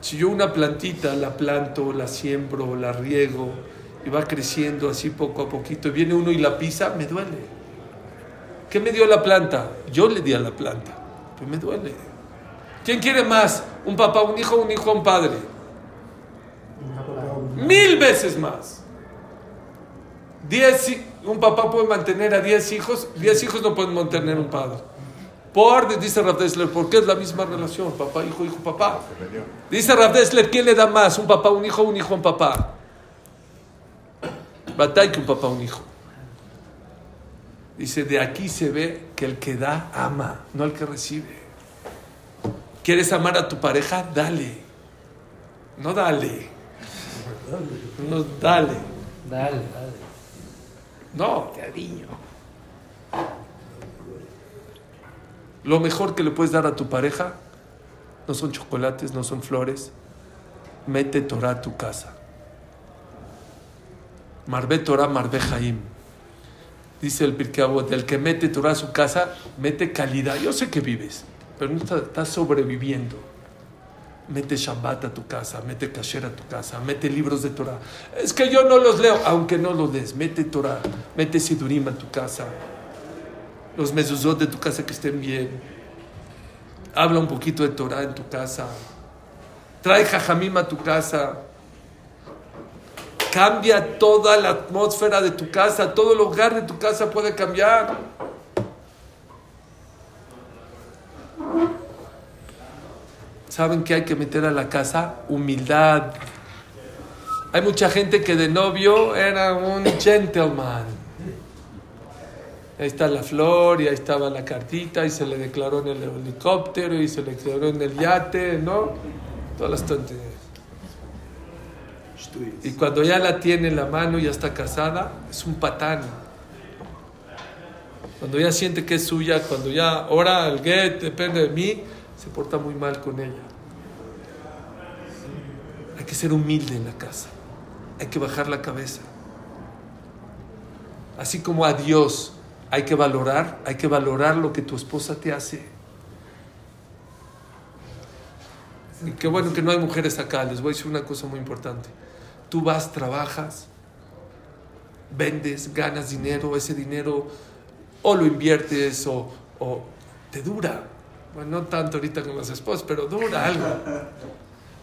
Si 0.01 0.17
yo 0.17 0.29
una 0.29 0.53
plantita 0.53 1.15
la 1.15 1.35
planto, 1.35 1.91
la 1.91 2.07
siembro, 2.07 2.75
la 2.75 2.91
riego 2.91 3.49
y 4.05 4.09
va 4.09 4.23
creciendo 4.23 4.87
así 4.87 5.09
poco 5.09 5.41
a 5.41 5.49
poquito 5.49 5.87
y 5.87 5.91
viene 5.91 6.13
uno 6.13 6.31
y 6.31 6.37
la 6.37 6.59
pisa, 6.59 6.93
me 6.95 7.07
duele. 7.07 7.55
¿Qué 8.69 8.79
me 8.79 8.91
dio 8.91 9.07
la 9.07 9.23
planta? 9.23 9.71
Yo 9.91 10.07
le 10.07 10.21
di 10.21 10.33
a 10.33 10.39
la 10.39 10.51
planta. 10.51 10.95
Pues 11.37 11.49
me 11.49 11.57
duele. 11.57 12.14
¿Quién 12.85 12.99
quiere 12.99 13.23
más? 13.23 13.63
¿Un 13.83 13.95
papá, 13.95 14.21
un 14.21 14.37
hijo, 14.37 14.57
un 14.57 14.71
hijo, 14.71 14.91
un 14.91 15.03
padre? 15.03 15.31
Mil 17.55 17.97
veces 17.97 18.37
más. 18.37 18.83
Diez, 20.47 20.95
un 21.25 21.39
papá 21.39 21.71
puede 21.71 21.87
mantener 21.87 22.35
a 22.35 22.41
diez 22.41 22.71
hijos, 22.71 23.07
diez 23.15 23.41
hijos 23.41 23.63
no 23.63 23.73
pueden 23.73 23.95
mantener 23.95 24.37
un 24.37 24.51
padre. 24.51 24.77
Por, 25.51 25.97
dice 25.99 26.21
Rav 26.21 26.37
Dessler, 26.37 26.69
porque 26.69 26.97
es 26.97 27.07
la 27.07 27.15
misma 27.15 27.45
relación, 27.45 27.91
papá, 27.93 28.23
hijo, 28.23 28.45
hijo, 28.45 28.57
papá. 28.57 28.99
Dice 29.71 29.95
Rav 29.95 30.13
¿quién 30.51 30.65
le 30.65 30.75
da 30.75 30.85
más? 30.85 31.17
¿Un 31.17 31.25
papá, 31.25 31.49
un 31.49 31.65
hijo, 31.65 31.81
un 31.81 31.97
hijo, 31.97 32.13
un 32.13 32.21
papá? 32.21 32.73
Batalla 34.77 35.11
que 35.11 35.19
un 35.19 35.25
papá, 35.25 35.47
un 35.47 35.61
hijo. 35.61 35.81
Dice, 37.77 38.03
de 38.03 38.19
aquí 38.19 38.47
se 38.47 38.69
ve 38.69 39.07
que 39.15 39.25
el 39.25 39.39
que 39.39 39.55
da, 39.55 39.89
ama, 39.93 40.41
no 40.53 40.65
el 40.65 40.73
que 40.73 40.85
recibe. 40.85 41.44
¿Quieres 42.85 43.11
amar 43.11 43.35
a 43.35 43.47
tu 43.47 43.59
pareja? 43.59 44.03
Dale. 44.13 44.57
No 45.79 45.91
dale. 45.91 46.47
No 48.07 48.23
dale. 48.39 48.77
Dale, 49.27 49.57
dale. 49.73 49.93
No, 51.15 51.51
cariño. 51.51 52.05
Lo 55.63 55.79
mejor 55.79 56.13
que 56.13 56.21
le 56.21 56.29
puedes 56.29 56.51
dar 56.51 56.67
a 56.67 56.75
tu 56.75 56.87
pareja 56.87 57.33
no 58.27 58.35
son 58.35 58.51
chocolates, 58.51 59.15
no 59.15 59.23
son 59.23 59.41
flores. 59.41 59.91
Mete 60.85 61.21
Torah 61.21 61.49
a 61.49 61.61
tu 61.61 61.75
casa. 61.75 62.13
Marbe 64.45 64.77
Torah, 64.77 65.07
Marbe 65.07 65.39
Jaim. 65.39 65.79
Dice 67.01 67.25
el 67.25 67.33
Pirkei 67.33 67.63
Avot, 67.63 67.91
el 67.91 68.05
que 68.05 68.19
mete 68.19 68.47
Torah 68.47 68.73
a 68.73 68.75
su 68.75 68.91
casa, 68.91 69.33
mete 69.57 69.91
calidad. 69.91 70.35
Yo 70.35 70.53
sé 70.53 70.69
que 70.69 70.81
vives, 70.81 71.25
pero 71.57 71.71
no 71.71 71.77
estás, 71.77 72.03
estás 72.03 72.29
sobreviviendo. 72.29 73.15
Mete 74.27 74.57
Shabbat 74.57 75.05
a 75.05 75.13
tu 75.13 75.27
casa, 75.27 75.61
mete 75.65 75.91
Kasher 75.91 76.25
a 76.25 76.35
tu 76.35 76.47
casa, 76.47 76.79
mete 76.79 77.09
libros 77.09 77.43
de 77.43 77.51
Torah. 77.51 77.77
Es 78.17 78.33
que 78.33 78.49
yo 78.49 78.63
no 78.63 78.79
los 78.79 78.99
leo, 78.99 79.19
aunque 79.25 79.57
no 79.57 79.71
los 79.73 79.93
lees. 79.93 80.15
Mete 80.15 80.45
Torah, 80.45 80.79
mete 81.15 81.39
Sidurim 81.39 81.87
a 81.87 81.91
tu 81.91 82.09
casa. 82.09 82.45
Los 83.77 83.93
mezuzot 83.93 84.39
de 84.39 84.47
tu 84.47 84.57
casa 84.59 84.85
que 84.85 84.93
estén 84.93 85.19
bien. 85.21 85.49
Habla 86.95 87.19
un 87.19 87.27
poquito 87.27 87.61
de 87.61 87.69
Torah 87.69 88.03
en 88.03 88.15
tu 88.15 88.27
casa. 88.29 88.67
Trae 89.81 90.05
Jajamim 90.05 90.57
a 90.57 90.67
tu 90.67 90.77
casa. 90.77 91.41
Cambia 93.31 93.99
toda 93.99 94.37
la 94.37 94.49
atmósfera 94.49 95.21
de 95.21 95.31
tu 95.31 95.51
casa. 95.51 95.93
Todo 95.93 96.13
el 96.13 96.19
hogar 96.21 96.55
de 96.55 96.61
tu 96.61 96.79
casa 96.79 97.11
puede 97.11 97.35
cambiar. 97.35 97.97
¿Saben 103.55 103.85
qué 103.85 103.93
hay 103.93 104.01
que 104.01 104.17
meter 104.17 104.43
a 104.43 104.51
la 104.51 104.67
casa? 104.67 105.21
Humildad. 105.29 106.11
Hay 107.53 107.61
mucha 107.61 107.89
gente 107.89 108.21
que 108.21 108.35
de 108.35 108.49
novio 108.49 109.15
era 109.15 109.53
un 109.53 109.85
gentleman. 109.97 110.83
Ahí 112.77 112.87
está 112.87 113.07
la 113.07 113.23
flor 113.23 113.81
y 113.81 113.87
ahí 113.87 113.93
estaba 113.93 114.29
la 114.29 114.43
cartita 114.43 115.05
y 115.05 115.09
se 115.09 115.25
le 115.25 115.37
declaró 115.37 115.79
en 115.79 115.87
el 115.87 116.03
helicóptero 116.03 116.95
y 116.95 117.07
se 117.07 117.21
le 117.21 117.31
declaró 117.31 117.69
en 117.69 117.81
el 117.81 117.97
yate, 117.97 118.57
¿no? 118.57 118.91
Todas 119.57 119.71
las 119.71 119.85
tonterías. 119.85 120.25
Y 122.61 122.71
cuando 122.71 123.03
ya 123.03 123.19
la 123.19 123.39
tiene 123.39 123.69
en 123.69 123.77
la 123.77 123.85
mano 123.85 124.19
y 124.19 124.23
ya 124.23 124.31
está 124.31 124.53
casada, 124.53 125.13
es 125.31 125.45
un 125.45 125.55
patán. 125.55 126.01
Cuando 128.19 128.37
ya 128.37 128.51
siente 128.51 128.85
que 128.85 128.95
es 128.95 129.07
suya, 129.07 129.41
cuando 129.43 129.69
ya 129.69 129.99
ahora 129.99 130.49
el 130.49 130.61
get 130.61 130.99
depende 130.99 131.43
de 131.43 131.49
mí, 131.51 131.83
se 132.25 132.31
porta 132.31 132.57
muy 132.57 132.73
mal 132.73 133.01
con 133.01 133.19
ella. 133.19 133.43
Hay 135.95 136.05
que 136.05 136.15
ser 136.15 136.33
humilde 136.33 136.75
en 136.75 136.85
la 136.85 136.97
casa. 136.97 137.29
Hay 137.99 138.07
que 138.07 138.17
bajar 138.17 138.47
la 138.47 138.63
cabeza. 138.63 139.01
Así 141.19 141.41
como 141.41 141.65
a 141.65 141.73
Dios 141.73 142.33
hay 142.71 142.83
que 142.83 142.95
valorar, 142.95 143.59
hay 143.63 143.75
que 143.75 143.87
valorar 143.87 144.37
lo 144.37 144.51
que 144.51 144.63
tu 144.63 144.75
esposa 144.75 145.15
te 145.15 145.31
hace. 145.31 145.63
Y 149.05 149.11
qué 149.11 149.27
bueno 149.27 149.53
que 149.53 149.61
no 149.61 149.69
hay 149.69 149.77
mujeres 149.77 150.17
acá. 150.17 150.43
Les 150.45 150.61
voy 150.61 150.71
a 150.71 150.75
decir 150.75 150.87
una 150.87 151.03
cosa 151.03 151.27
muy 151.27 151.37
importante. 151.37 151.89
Tú 152.49 152.63
vas, 152.63 152.91
trabajas, 152.91 153.67
vendes, 155.15 155.71
ganas 155.75 156.09
dinero, 156.09 156.57
ese 156.57 156.73
dinero 156.73 157.27
o 158.01 158.15
lo 158.15 158.25
inviertes 158.25 159.05
o, 159.05 159.31
o 159.59 159.83
te 160.31 160.41
dura. 160.41 160.94
Bueno, 161.35 161.59
no 161.59 161.63
tanto 161.63 161.97
ahorita 161.97 162.23
con 162.23 162.37
las 162.37 162.49
esposas, 162.49 162.83
pero 162.83 163.07
dura 163.07 163.45
algo. 163.45 163.65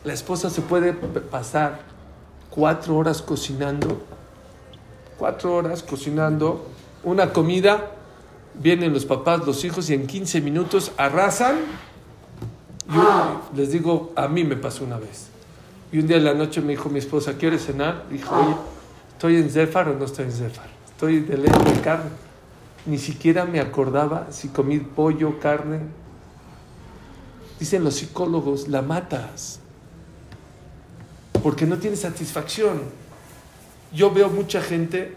La 0.05 0.13
esposa 0.13 0.51
se 0.51 0.61
puede 0.61 0.93
pasar 0.93 1.81
cuatro 2.51 2.97
horas 2.97 3.23
cocinando, 3.23 4.03
cuatro 5.19 5.55
horas 5.55 5.83
cocinando 5.83 6.67
una 7.05 7.33
comida, 7.33 7.93
vienen 8.55 8.93
los 8.93 9.07
papás, 9.07 9.47
los 9.47 9.65
hijos 9.65 9.89
y 9.89 9.95
en 9.95 10.07
15 10.07 10.43
minutos 10.43 10.93
arrasan. 10.99 11.57
Yo 12.93 13.41
les 13.57 13.73
digo, 13.73 14.13
a 14.15 14.29
mí 14.29 14.45
me 14.45 14.57
pasó 14.57 14.85
una 14.85 14.99
vez. 14.99 15.29
Y 15.91 16.01
un 16.01 16.07
día 16.07 16.19
en 16.19 16.25
la 16.25 16.35
noche 16.35 16.61
me 16.61 16.73
dijo 16.73 16.91
mi 16.91 16.99
esposa, 16.99 17.39
¿quieres 17.39 17.65
cenar? 17.65 18.05
Dijo, 18.11 18.35
oye, 18.35 18.57
¿estoy 19.13 19.37
en 19.37 19.51
Zefar 19.51 19.89
o 19.89 19.95
no 19.95 20.05
estoy 20.05 20.27
en 20.27 20.33
Zefar? 20.33 20.67
Estoy 20.87 21.21
de 21.21 21.39
leche 21.39 21.59
de 21.65 21.81
carne. 21.81 22.11
Ni 22.85 22.99
siquiera 22.99 23.47
me 23.47 23.61
acordaba 23.61 24.27
si 24.31 24.49
comí 24.49 24.81
pollo, 24.81 25.39
carne. 25.39 25.81
Dicen 27.63 27.85
los 27.85 27.95
psicólogos, 27.95 28.67
la 28.67 28.83
matas. 28.83 29.61
Porque 31.45 31.65
no 31.65 31.79
tienes 31.79 32.01
satisfacción. 32.01 32.83
Yo 33.93 34.11
veo 34.11 34.29
mucha 34.29 34.61
gente, 34.61 35.15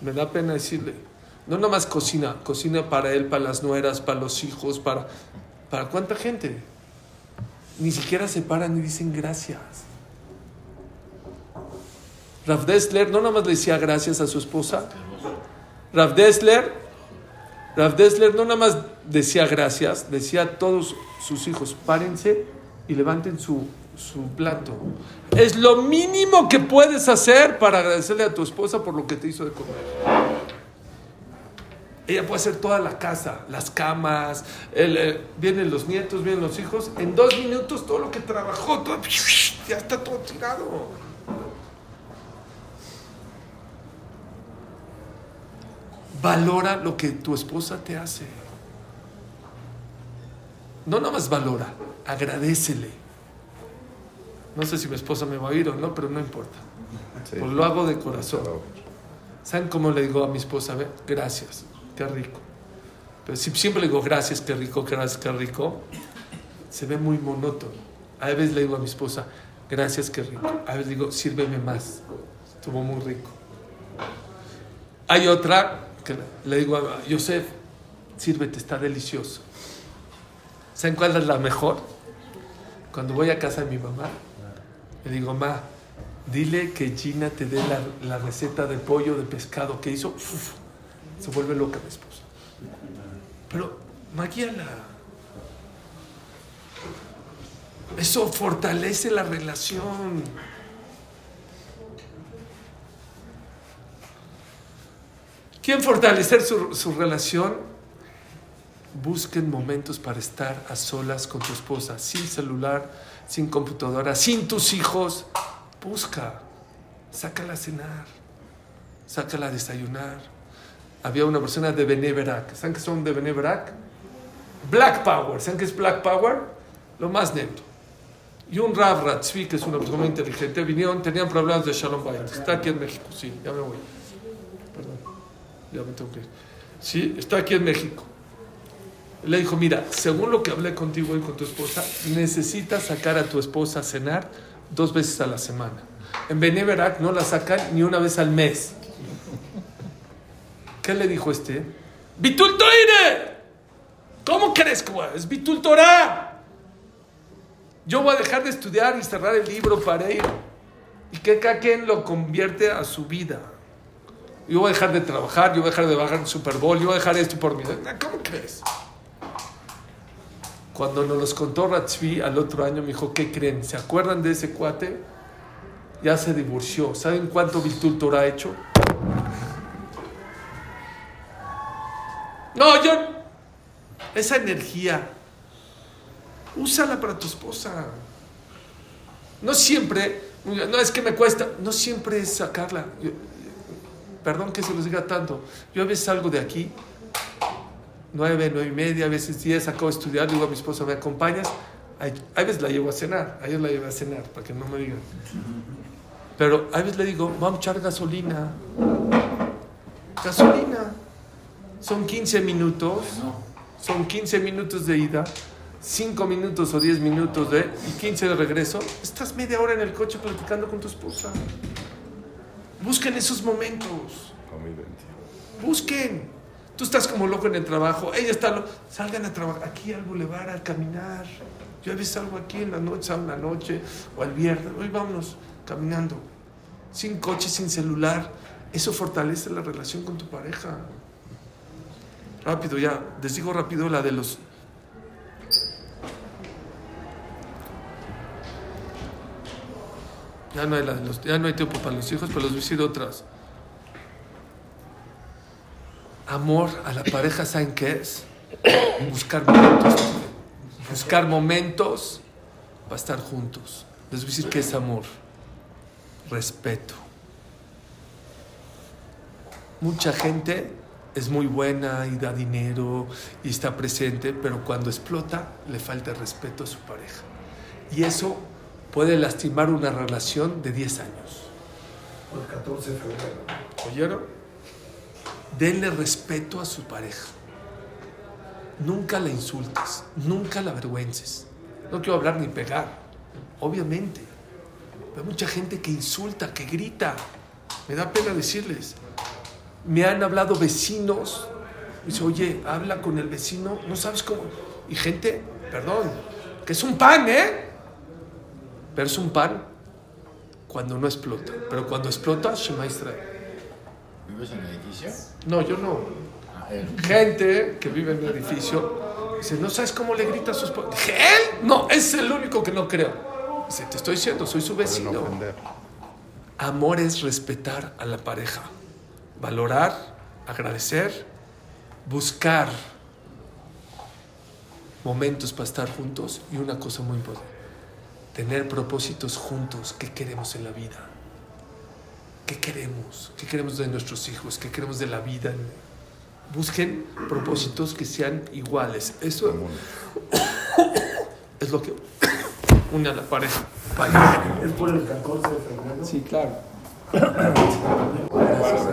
me 0.00 0.14
da 0.14 0.30
pena 0.30 0.54
decirle, 0.54 0.94
no 1.46 1.56
nada 1.56 1.68
más 1.68 1.84
cocina, 1.84 2.36
cocina 2.42 2.88
para 2.88 3.12
él, 3.12 3.26
para 3.26 3.44
las 3.44 3.62
nueras, 3.62 4.00
para 4.00 4.20
los 4.20 4.42
hijos, 4.42 4.78
para, 4.78 5.06
para 5.68 5.90
cuánta 5.90 6.14
gente. 6.14 6.62
Ni 7.78 7.90
siquiera 7.90 8.26
se 8.26 8.40
paran 8.40 8.74
y 8.78 8.80
dicen 8.80 9.12
gracias. 9.12 9.60
Rav 12.46 12.64
Dessler 12.64 13.10
no 13.10 13.18
nada 13.18 13.32
más 13.32 13.44
le 13.44 13.50
decía 13.50 13.76
gracias 13.76 14.22
a 14.22 14.26
su 14.26 14.38
esposa. 14.38 14.88
Rav 15.92 16.14
Dessler, 16.14 16.72
Rav 17.76 17.96
Dessler 17.96 18.34
no 18.34 18.44
nada 18.44 18.56
más 18.56 18.76
decía 19.04 19.46
gracias, 19.46 20.10
decía 20.10 20.42
a 20.42 20.58
todos 20.58 20.94
sus 21.26 21.48
hijos, 21.48 21.74
párense 21.86 22.44
y 22.86 22.94
levanten 22.94 23.38
su, 23.38 23.66
su 23.96 24.22
plato. 24.36 24.72
Es 25.36 25.56
lo 25.56 25.82
mínimo 25.82 26.48
que 26.48 26.58
puedes 26.58 27.08
hacer 27.08 27.58
para 27.58 27.78
agradecerle 27.78 28.24
a 28.24 28.34
tu 28.34 28.42
esposa 28.42 28.82
por 28.82 28.94
lo 28.94 29.06
que 29.06 29.16
te 29.16 29.28
hizo 29.28 29.44
de 29.44 29.52
comer. 29.52 29.74
Ella 32.06 32.26
puede 32.26 32.40
hacer 32.40 32.56
toda 32.56 32.78
la 32.80 32.98
casa, 32.98 33.42
las 33.48 33.70
camas, 33.70 34.44
eh, 34.72 35.20
vienen 35.38 35.70
los 35.70 35.86
nietos, 35.86 36.24
vienen 36.24 36.42
los 36.42 36.58
hijos. 36.58 36.90
En 36.98 37.14
dos 37.14 37.38
minutos 37.38 37.86
todo 37.86 38.00
lo 38.00 38.10
que 38.10 38.20
trabajó, 38.20 38.84
ya 39.68 39.76
está 39.76 40.02
todo 40.02 40.16
tirado. 40.16 40.88
Valora 46.22 46.76
lo 46.76 46.96
que 46.96 47.10
tu 47.10 47.34
esposa 47.34 47.82
te 47.82 47.96
hace. 47.96 48.24
No 50.86 51.00
nada 51.00 51.12
más 51.12 51.28
valora, 51.28 51.74
agradecele. 52.06 52.90
No 54.54 54.64
sé 54.64 54.78
si 54.78 54.86
mi 54.86 54.94
esposa 54.94 55.26
me 55.26 55.36
va 55.36 55.48
a 55.48 55.50
oír 55.50 55.68
o 55.68 55.74
no, 55.74 55.94
pero 55.94 56.08
no 56.08 56.20
importa. 56.20 56.58
Pues 57.30 57.52
lo 57.52 57.64
hago 57.64 57.86
de 57.86 57.98
corazón. 57.98 58.40
¿Saben 59.42 59.68
cómo 59.68 59.90
le 59.90 60.02
digo 60.02 60.22
a 60.22 60.28
mi 60.28 60.38
esposa? 60.38 60.74
Ve, 60.76 60.86
Gracias, 61.06 61.64
qué 61.96 62.06
rico. 62.06 62.40
Pero 63.26 63.36
si 63.36 63.50
siempre 63.50 63.82
le 63.82 63.88
digo 63.88 64.02
gracias, 64.02 64.40
qué 64.40 64.54
rico, 64.54 64.84
gracias, 64.84 65.16
qué 65.16 65.32
rico, 65.32 65.82
se 66.70 66.86
ve 66.86 66.98
muy 66.98 67.18
monótono. 67.18 67.72
A 68.20 68.26
veces 68.28 68.54
le 68.54 68.62
digo 68.62 68.76
a 68.76 68.78
mi 68.78 68.84
esposa, 68.84 69.26
gracias, 69.68 70.10
qué 70.10 70.22
rico. 70.22 70.46
A 70.66 70.74
veces 70.74 70.88
digo, 70.88 71.10
sírveme 71.10 71.58
más. 71.58 72.02
Estuvo 72.54 72.82
muy 72.82 73.00
rico. 73.00 73.30
Hay 75.08 75.26
otra 75.26 75.88
le 76.44 76.56
digo 76.56 76.76
a 76.76 77.04
Yosef, 77.06 77.44
sírvete, 78.16 78.58
está 78.58 78.78
delicioso. 78.78 79.40
¿Saben 80.74 80.96
cuál 80.96 81.16
es 81.16 81.26
la 81.26 81.38
mejor? 81.38 81.80
Cuando 82.92 83.14
voy 83.14 83.30
a 83.30 83.38
casa 83.38 83.64
de 83.64 83.70
mi 83.70 83.78
mamá, 83.78 84.08
le 85.04 85.10
digo, 85.10 85.34
ma, 85.34 85.60
dile 86.26 86.72
que 86.72 86.96
Gina 86.96 87.30
te 87.30 87.46
dé 87.46 87.62
la, 87.68 87.80
la 88.08 88.18
receta 88.18 88.66
de 88.66 88.78
pollo, 88.78 89.16
de 89.16 89.24
pescado 89.24 89.80
que 89.80 89.90
hizo. 89.90 90.14
Se 91.20 91.30
vuelve 91.30 91.54
loca 91.54 91.78
mi 91.82 91.88
esposa. 91.88 92.22
Pero, 93.50 93.78
maquíala. 94.14 94.66
Eso 97.96 98.32
fortalece 98.32 99.10
la 99.10 99.22
relación. 99.22 100.22
¿Quién 105.62 105.80
fortalecer 105.80 106.42
su, 106.42 106.74
su 106.74 106.92
relación? 106.92 107.56
Busquen 109.02 109.48
momentos 109.48 109.98
para 109.98 110.18
estar 110.18 110.66
a 110.68 110.74
solas 110.74 111.26
con 111.26 111.40
tu 111.40 111.52
esposa, 111.52 111.98
sin 111.98 112.26
celular, 112.26 112.90
sin 113.28 113.48
computadora, 113.48 114.14
sin 114.16 114.48
tus 114.48 114.72
hijos. 114.72 115.24
Busca, 115.80 116.40
sácala 117.12 117.52
a 117.52 117.56
cenar, 117.56 118.06
sácala 119.06 119.46
a 119.46 119.50
desayunar. 119.50 120.18
Había 121.04 121.24
una 121.24 121.40
persona 121.40 121.72
de 121.72 121.84
Beneverac. 121.84 122.54
¿Saben 122.54 122.74
qué 122.74 122.80
son 122.80 123.02
de 123.04 123.12
Beneverac? 123.12 123.72
Black 124.70 125.02
Power. 125.04 125.40
¿Saben 125.40 125.58
qué 125.58 125.64
es 125.64 125.74
Black 125.74 126.02
Power? 126.02 126.40
Lo 126.98 127.08
más 127.08 127.34
neto. 127.34 127.62
Y 128.50 128.58
un 128.58 128.74
Rav 128.74 129.04
Ratzvi, 129.04 129.46
que 129.46 129.56
es 129.56 129.62
una 129.62 129.78
persona 129.78 129.98
muy 129.98 130.08
inteligente, 130.08 130.62
vinieron, 130.64 131.00
tenían 131.00 131.28
problemas 131.28 131.64
de 131.64 131.72
Shalom 131.72 132.04
Bayit. 132.04 132.24
Está 132.24 132.52
aquí 132.52 132.68
en 132.68 132.80
México, 132.80 133.06
sí, 133.10 133.32
ya 133.42 133.52
me 133.52 133.60
voy. 133.60 133.78
Perdón, 134.76 135.11
ya 135.72 135.82
me 135.82 135.92
tengo 135.92 136.10
que 136.12 136.20
ir. 136.20 136.26
Sí, 136.80 137.14
está 137.18 137.38
aquí 137.38 137.54
en 137.54 137.64
México. 137.64 138.04
Le 139.24 139.38
dijo, 139.38 139.56
mira, 139.56 139.84
según 139.90 140.30
lo 140.30 140.42
que 140.42 140.50
hablé 140.50 140.74
contigo 140.74 141.16
y 141.16 141.20
con 141.20 141.36
tu 141.36 141.44
esposa, 141.44 141.84
necesitas 142.14 142.84
sacar 142.84 143.16
a 143.16 143.24
tu 143.24 143.38
esposa 143.38 143.80
a 143.80 143.82
cenar 143.82 144.28
dos 144.70 144.92
veces 144.92 145.20
a 145.20 145.26
la 145.26 145.38
semana. 145.38 145.82
En 146.28 146.40
Beneverac 146.40 147.00
no 147.00 147.12
la 147.12 147.22
sacan 147.22 147.60
ni 147.72 147.82
una 147.82 147.98
vez 147.98 148.18
al 148.18 148.30
mes. 148.30 148.74
¿Qué 150.82 150.94
le 150.94 151.06
dijo 151.06 151.30
este? 151.30 151.64
¡Bitul 152.18 152.58
Toire! 152.58 153.32
¿Cómo 154.26 154.52
crees 154.52 154.82
que 154.82 154.92
es 155.14 155.28
Bitul 155.28 155.62
Torah? 155.62 156.40
Yo 157.86 158.02
voy 158.02 158.14
a 158.14 158.18
dejar 158.18 158.44
de 158.44 158.50
estudiar 158.50 158.96
y 158.98 159.02
cerrar 159.04 159.34
el 159.34 159.46
libro 159.46 159.80
para 159.80 160.10
ir. 160.10 160.22
Y 161.12 161.18
que 161.18 161.38
cada 161.38 161.58
quien 161.58 161.86
lo 161.86 162.04
convierte 162.04 162.70
a 162.70 162.84
su 162.84 163.06
vida. 163.06 163.40
Yo 164.48 164.60
voy 164.60 164.70
a 164.70 164.74
dejar 164.74 164.92
de 164.92 165.00
trabajar, 165.00 165.54
yo 165.54 165.60
voy 165.60 165.68
a 165.68 165.70
dejar 165.70 165.86
de 165.86 165.94
bajar 165.94 166.18
el 166.20 166.26
Super 166.26 166.58
Bowl, 166.58 166.78
yo 166.78 166.86
voy 166.86 166.94
a 166.94 166.98
dejar 166.98 167.16
esto 167.16 167.38
por 167.38 167.56
mi... 167.56 167.62
¿Cómo 167.64 168.22
crees? 168.22 168.60
Cuando 170.74 171.04
nos 171.04 171.18
los 171.18 171.34
contó 171.34 171.68
Ratzvi 171.68 172.20
al 172.20 172.36
otro 172.38 172.64
año, 172.64 172.82
me 172.82 172.88
dijo, 172.88 173.12
¿qué 173.14 173.30
creen? 173.30 173.64
¿Se 173.64 173.76
acuerdan 173.76 174.22
de 174.22 174.32
ese 174.32 174.50
cuate? 174.52 175.00
Ya 176.02 176.16
se 176.16 176.34
divorció. 176.34 176.94
¿Saben 176.94 177.28
cuánto 177.28 177.60
Bitul 177.62 177.98
Torah 177.98 178.20
ha 178.20 178.26
hecho? 178.26 178.54
No, 182.54 182.82
yo... 182.82 182.92
Esa 184.14 184.36
energía, 184.36 185.08
úsala 186.56 187.00
para 187.00 187.18
tu 187.18 187.26
esposa. 187.26 187.86
No 189.40 189.54
siempre, 189.54 190.22
no 190.44 190.78
es 190.78 190.90
que 190.90 191.00
me 191.00 191.14
cuesta, 191.14 191.48
no 191.62 191.72
siempre 191.72 192.18
es 192.18 192.36
sacarla. 192.36 192.84
Perdón 194.24 194.52
que 194.52 194.62
se 194.62 194.74
los 194.74 194.84
diga 194.84 195.06
tanto. 195.06 195.40
Yo 195.74 195.82
a 195.82 195.86
veces 195.86 196.04
salgo 196.04 196.30
de 196.30 196.40
aquí, 196.40 196.70
nueve, 198.12 198.50
nueve 198.52 198.68
y 198.68 198.72
media, 198.72 199.06
a 199.06 199.08
veces 199.08 199.42
diez, 199.42 199.68
acabo 199.68 199.86
de 199.86 199.92
estudiar, 199.92 200.30
digo 200.30 200.44
a 200.44 200.46
mi 200.46 200.54
esposa, 200.54 200.84
¿me 200.84 200.92
acompañas? 200.92 201.48
A 202.34 202.42
veces 202.42 202.60
la 202.62 202.68
llevo 202.68 202.88
a 202.88 202.92
cenar, 202.92 203.38
ayer 203.42 203.60
la 203.60 203.68
llevé 203.68 203.86
a 203.86 203.92
cenar, 203.92 204.22
para 204.24 204.46
que 204.46 204.52
no 204.52 204.66
me 204.66 204.78
digan. 204.78 204.98
Pero 206.38 206.68
a 206.72 206.78
veces 206.78 206.96
le 206.96 207.04
digo, 207.04 207.32
vamos 207.40 207.58
a 207.58 207.60
echar 207.60 207.80
gasolina. 207.80 208.50
Gasolina. 210.24 210.92
Son 211.80 212.06
15 212.06 212.40
minutos. 212.40 213.04
Son 213.80 214.06
15 214.06 214.38
minutos 214.38 214.86
de 214.86 214.96
ida, 214.96 215.24
5 215.80 216.24
minutos 216.26 216.72
o 216.72 216.78
10 216.78 217.00
minutos 217.00 217.50
de 217.50 217.68
y 217.88 217.98
15 217.98 218.28
de 218.28 218.34
regreso. 218.36 218.78
Estás 219.02 219.34
media 219.34 219.60
hora 219.60 219.72
en 219.72 219.80
el 219.80 219.92
coche 219.92 220.20
platicando 220.22 220.68
con 220.68 220.78
tu 220.78 220.86
esposa. 220.86 221.32
Busquen 222.82 223.14
esos 223.14 223.42
momentos. 223.42 224.32
Busquen. 225.62 226.30
Tú 226.76 226.84
estás 226.84 227.06
como 227.06 227.26
loco 227.26 227.46
en 227.46 227.54
el 227.54 227.64
trabajo, 227.64 228.12
ella 228.14 228.30
está 228.30 228.50
loco. 228.50 228.68
Salgan 228.90 229.24
a 229.24 229.32
trabajar 229.32 229.68
aquí 229.68 229.92
al 229.92 230.02
bulevar, 230.02 230.48
a 230.50 230.62
caminar. 230.62 231.24
Yo 231.84 231.92
a 231.92 231.96
veces 231.96 232.14
salgo 232.14 232.36
aquí 232.38 232.62
en 232.62 232.70
la 232.70 232.78
noche, 232.78 233.02
salgo 233.04 233.24
en 233.24 233.28
la 233.28 233.36
noche 233.36 233.80
o 234.16 234.22
al 234.22 234.32
viernes. 234.32 234.72
Hoy 234.78 234.88
vámonos 234.88 235.36
caminando. 235.66 236.16
Sin 236.92 237.18
coche, 237.18 237.48
sin 237.48 237.70
celular. 237.70 238.32
Eso 238.72 238.92
fortalece 238.92 239.50
la 239.50 239.60
relación 239.60 240.02
con 240.02 240.16
tu 240.16 240.26
pareja. 240.26 240.78
Rápido, 242.44 242.78
ya. 242.78 243.00
Les 243.22 243.34
digo 243.34 243.52
rápido 243.52 243.88
la 243.88 244.02
de 244.02 244.12
los. 244.12 244.38
Ya 250.54 250.66
no 250.66 250.76
hay, 250.76 250.84
los, 250.84 251.22
ya 251.22 251.38
no 251.38 251.46
hay 251.46 251.54
tiempo 251.54 251.78
para 251.78 251.96
los 251.96 252.10
hijos, 252.12 252.28
pero 252.32 252.48
les 252.48 252.70
voy 252.70 252.80
otras. 252.84 253.24
Amor 256.26 256.70
a 256.84 256.92
la 256.92 257.04
pareja, 257.04 257.44
¿saben 257.44 257.74
qué 257.74 257.92
es? 257.92 258.24
Buscar 259.10 259.46
momentos. 259.46 260.02
Buscar 260.90 261.26
momentos 261.26 262.20
para 262.84 262.96
estar 262.96 263.18
juntos. 263.18 263.86
Les 264.10 264.20
voy 264.20 264.32
a 264.32 264.36
decir 264.36 264.50
qué 264.50 264.58
es 264.58 264.74
amor. 264.74 265.04
Respeto. 266.30 266.94
Mucha 269.80 270.12
gente 270.12 270.70
es 271.14 271.28
muy 271.28 271.46
buena 271.46 272.06
y 272.06 272.16
da 272.16 272.32
dinero 272.32 273.06
y 273.42 273.50
está 273.50 273.76
presente, 273.76 274.32
pero 274.32 274.64
cuando 274.64 274.90
explota 274.90 275.48
le 275.68 275.78
falta 275.78 276.14
respeto 276.14 276.64
a 276.64 276.66
su 276.66 276.78
pareja. 276.78 277.22
Y 277.94 278.04
eso 278.04 278.36
puede 278.92 279.16
lastimar 279.16 279.70
una 279.70 279.90
relación 279.90 280.62
de 280.62 280.70
10 280.70 281.00
años. 281.00 281.42
El 282.34 282.46
14 282.46 282.90
de 282.90 282.98
febrero. 282.98 283.22
¿Oyeron? 283.90 284.20
Denle 285.58 285.90
respeto 285.90 286.60
a 286.60 286.64
su 286.64 286.82
pareja. 286.82 287.28
Nunca 288.78 289.18
la 289.18 289.30
insultes, 289.30 290.04
nunca 290.16 290.60
la 290.60 290.72
avergüences. 290.72 291.46
No 291.90 292.00
quiero 292.00 292.14
hablar 292.14 292.38
ni 292.38 292.48
pegar, 292.48 292.86
obviamente. 293.60 294.20
Hay 295.16 295.22
mucha 295.22 295.46
gente 295.46 295.80
que 295.80 295.90
insulta, 295.90 296.54
que 296.54 296.64
grita. 296.64 297.14
Me 297.88 297.94
da 297.94 298.12
pena 298.12 298.32
decirles. 298.32 298.94
Me 299.86 300.04
han 300.04 300.22
hablado 300.22 300.54
vecinos. 300.54 301.48
Dice, 302.06 302.24
oye, 302.24 302.62
habla 302.66 303.00
con 303.00 303.18
el 303.18 303.28
vecino, 303.28 303.78
no 303.88 303.94
sabes 303.94 304.22
cómo. 304.22 304.42
Y 304.88 304.96
gente, 304.96 305.42
perdón, 305.70 306.10
que 306.66 306.72
es 306.72 306.82
un 306.82 306.96
pan, 306.98 307.28
¿eh? 307.28 307.71
Pero 308.94 309.06
es 309.06 309.18
un 309.18 309.30
pan 309.30 309.64
cuando 310.68 310.98
no 310.98 311.06
explota. 311.06 311.52
Pero 311.68 311.86
cuando 311.86 312.08
explota, 312.08 312.54
Shema 312.54 312.86
Israel. 312.86 313.18
¿Vives 314.28 314.50
en 314.52 314.58
el 314.58 314.66
edificio? 314.66 315.10
No, 315.46 315.60
yo 315.62 315.76
no. 315.76 316.00
Ah. 316.54 316.68
Gente 317.02 317.78
que 317.80 317.88
vive 317.88 318.12
en 318.12 318.18
el 318.18 318.36
edificio 318.36 319.36
dice, 319.38 319.56
¿no 319.56 319.68
sabes 319.68 319.92
cómo 319.92 320.14
le 320.14 320.26
grita 320.26 320.52
a 320.52 320.54
su 320.54 320.66
esposa? 320.66 320.88
Dije, 320.90 321.16
¿él? 321.16 321.66
No, 321.66 321.88
es 321.90 322.14
el 322.14 322.30
único 322.30 322.62
que 322.62 322.72
no 322.72 322.88
creo. 322.88 323.64
Dice, 323.68 323.86
te 323.90 323.96
estoy 323.96 324.14
diciendo, 324.14 324.46
soy 324.46 324.60
su 324.60 324.76
vecino. 324.76 325.24
Amor 326.58 327.00
es 327.00 327.22
respetar 327.22 327.94
a 327.98 328.04
la 328.04 328.18
pareja, 328.18 328.62
valorar, 329.40 330.14
agradecer 330.46 331.32
buscar 332.06 332.68
momentos 335.04 335.52
para 335.52 335.64
estar 335.64 335.90
juntos 335.90 336.40
y 336.52 336.56
una 336.56 336.78
cosa 336.78 337.02
muy 337.02 337.16
importante, 337.16 337.51
tener 338.34 338.68
propósitos 338.68 339.36
juntos. 339.36 339.94
¿Qué 339.98 340.12
queremos 340.12 340.54
en 340.54 340.64
la 340.64 340.70
vida? 340.70 340.98
¿Qué 342.46 342.58
queremos? 342.58 343.32
¿Qué 343.36 343.46
queremos 343.46 343.78
de 343.78 343.86
nuestros 343.88 344.28
hijos? 344.28 344.58
¿Qué 344.58 344.70
queremos 344.70 344.98
de 344.98 345.06
la 345.06 345.20
vida? 345.20 345.52
Busquen 346.54 347.06
propósitos 347.28 347.94
que 347.94 348.04
sean 348.04 348.42
iguales. 348.52 349.14
Eso 349.20 349.54
es 351.60 351.70
lo 351.70 351.80
que 351.80 351.94
une 352.92 353.08
a 353.08 353.14
la 353.14 353.22
pareja. 353.22 353.64
Es 354.64 354.72
por 354.72 354.90
el 354.90 355.06
14 355.06 355.48
de 355.48 355.56
febrero. 355.56 356.04
Sí, 356.04 356.24
claro. 356.28 356.72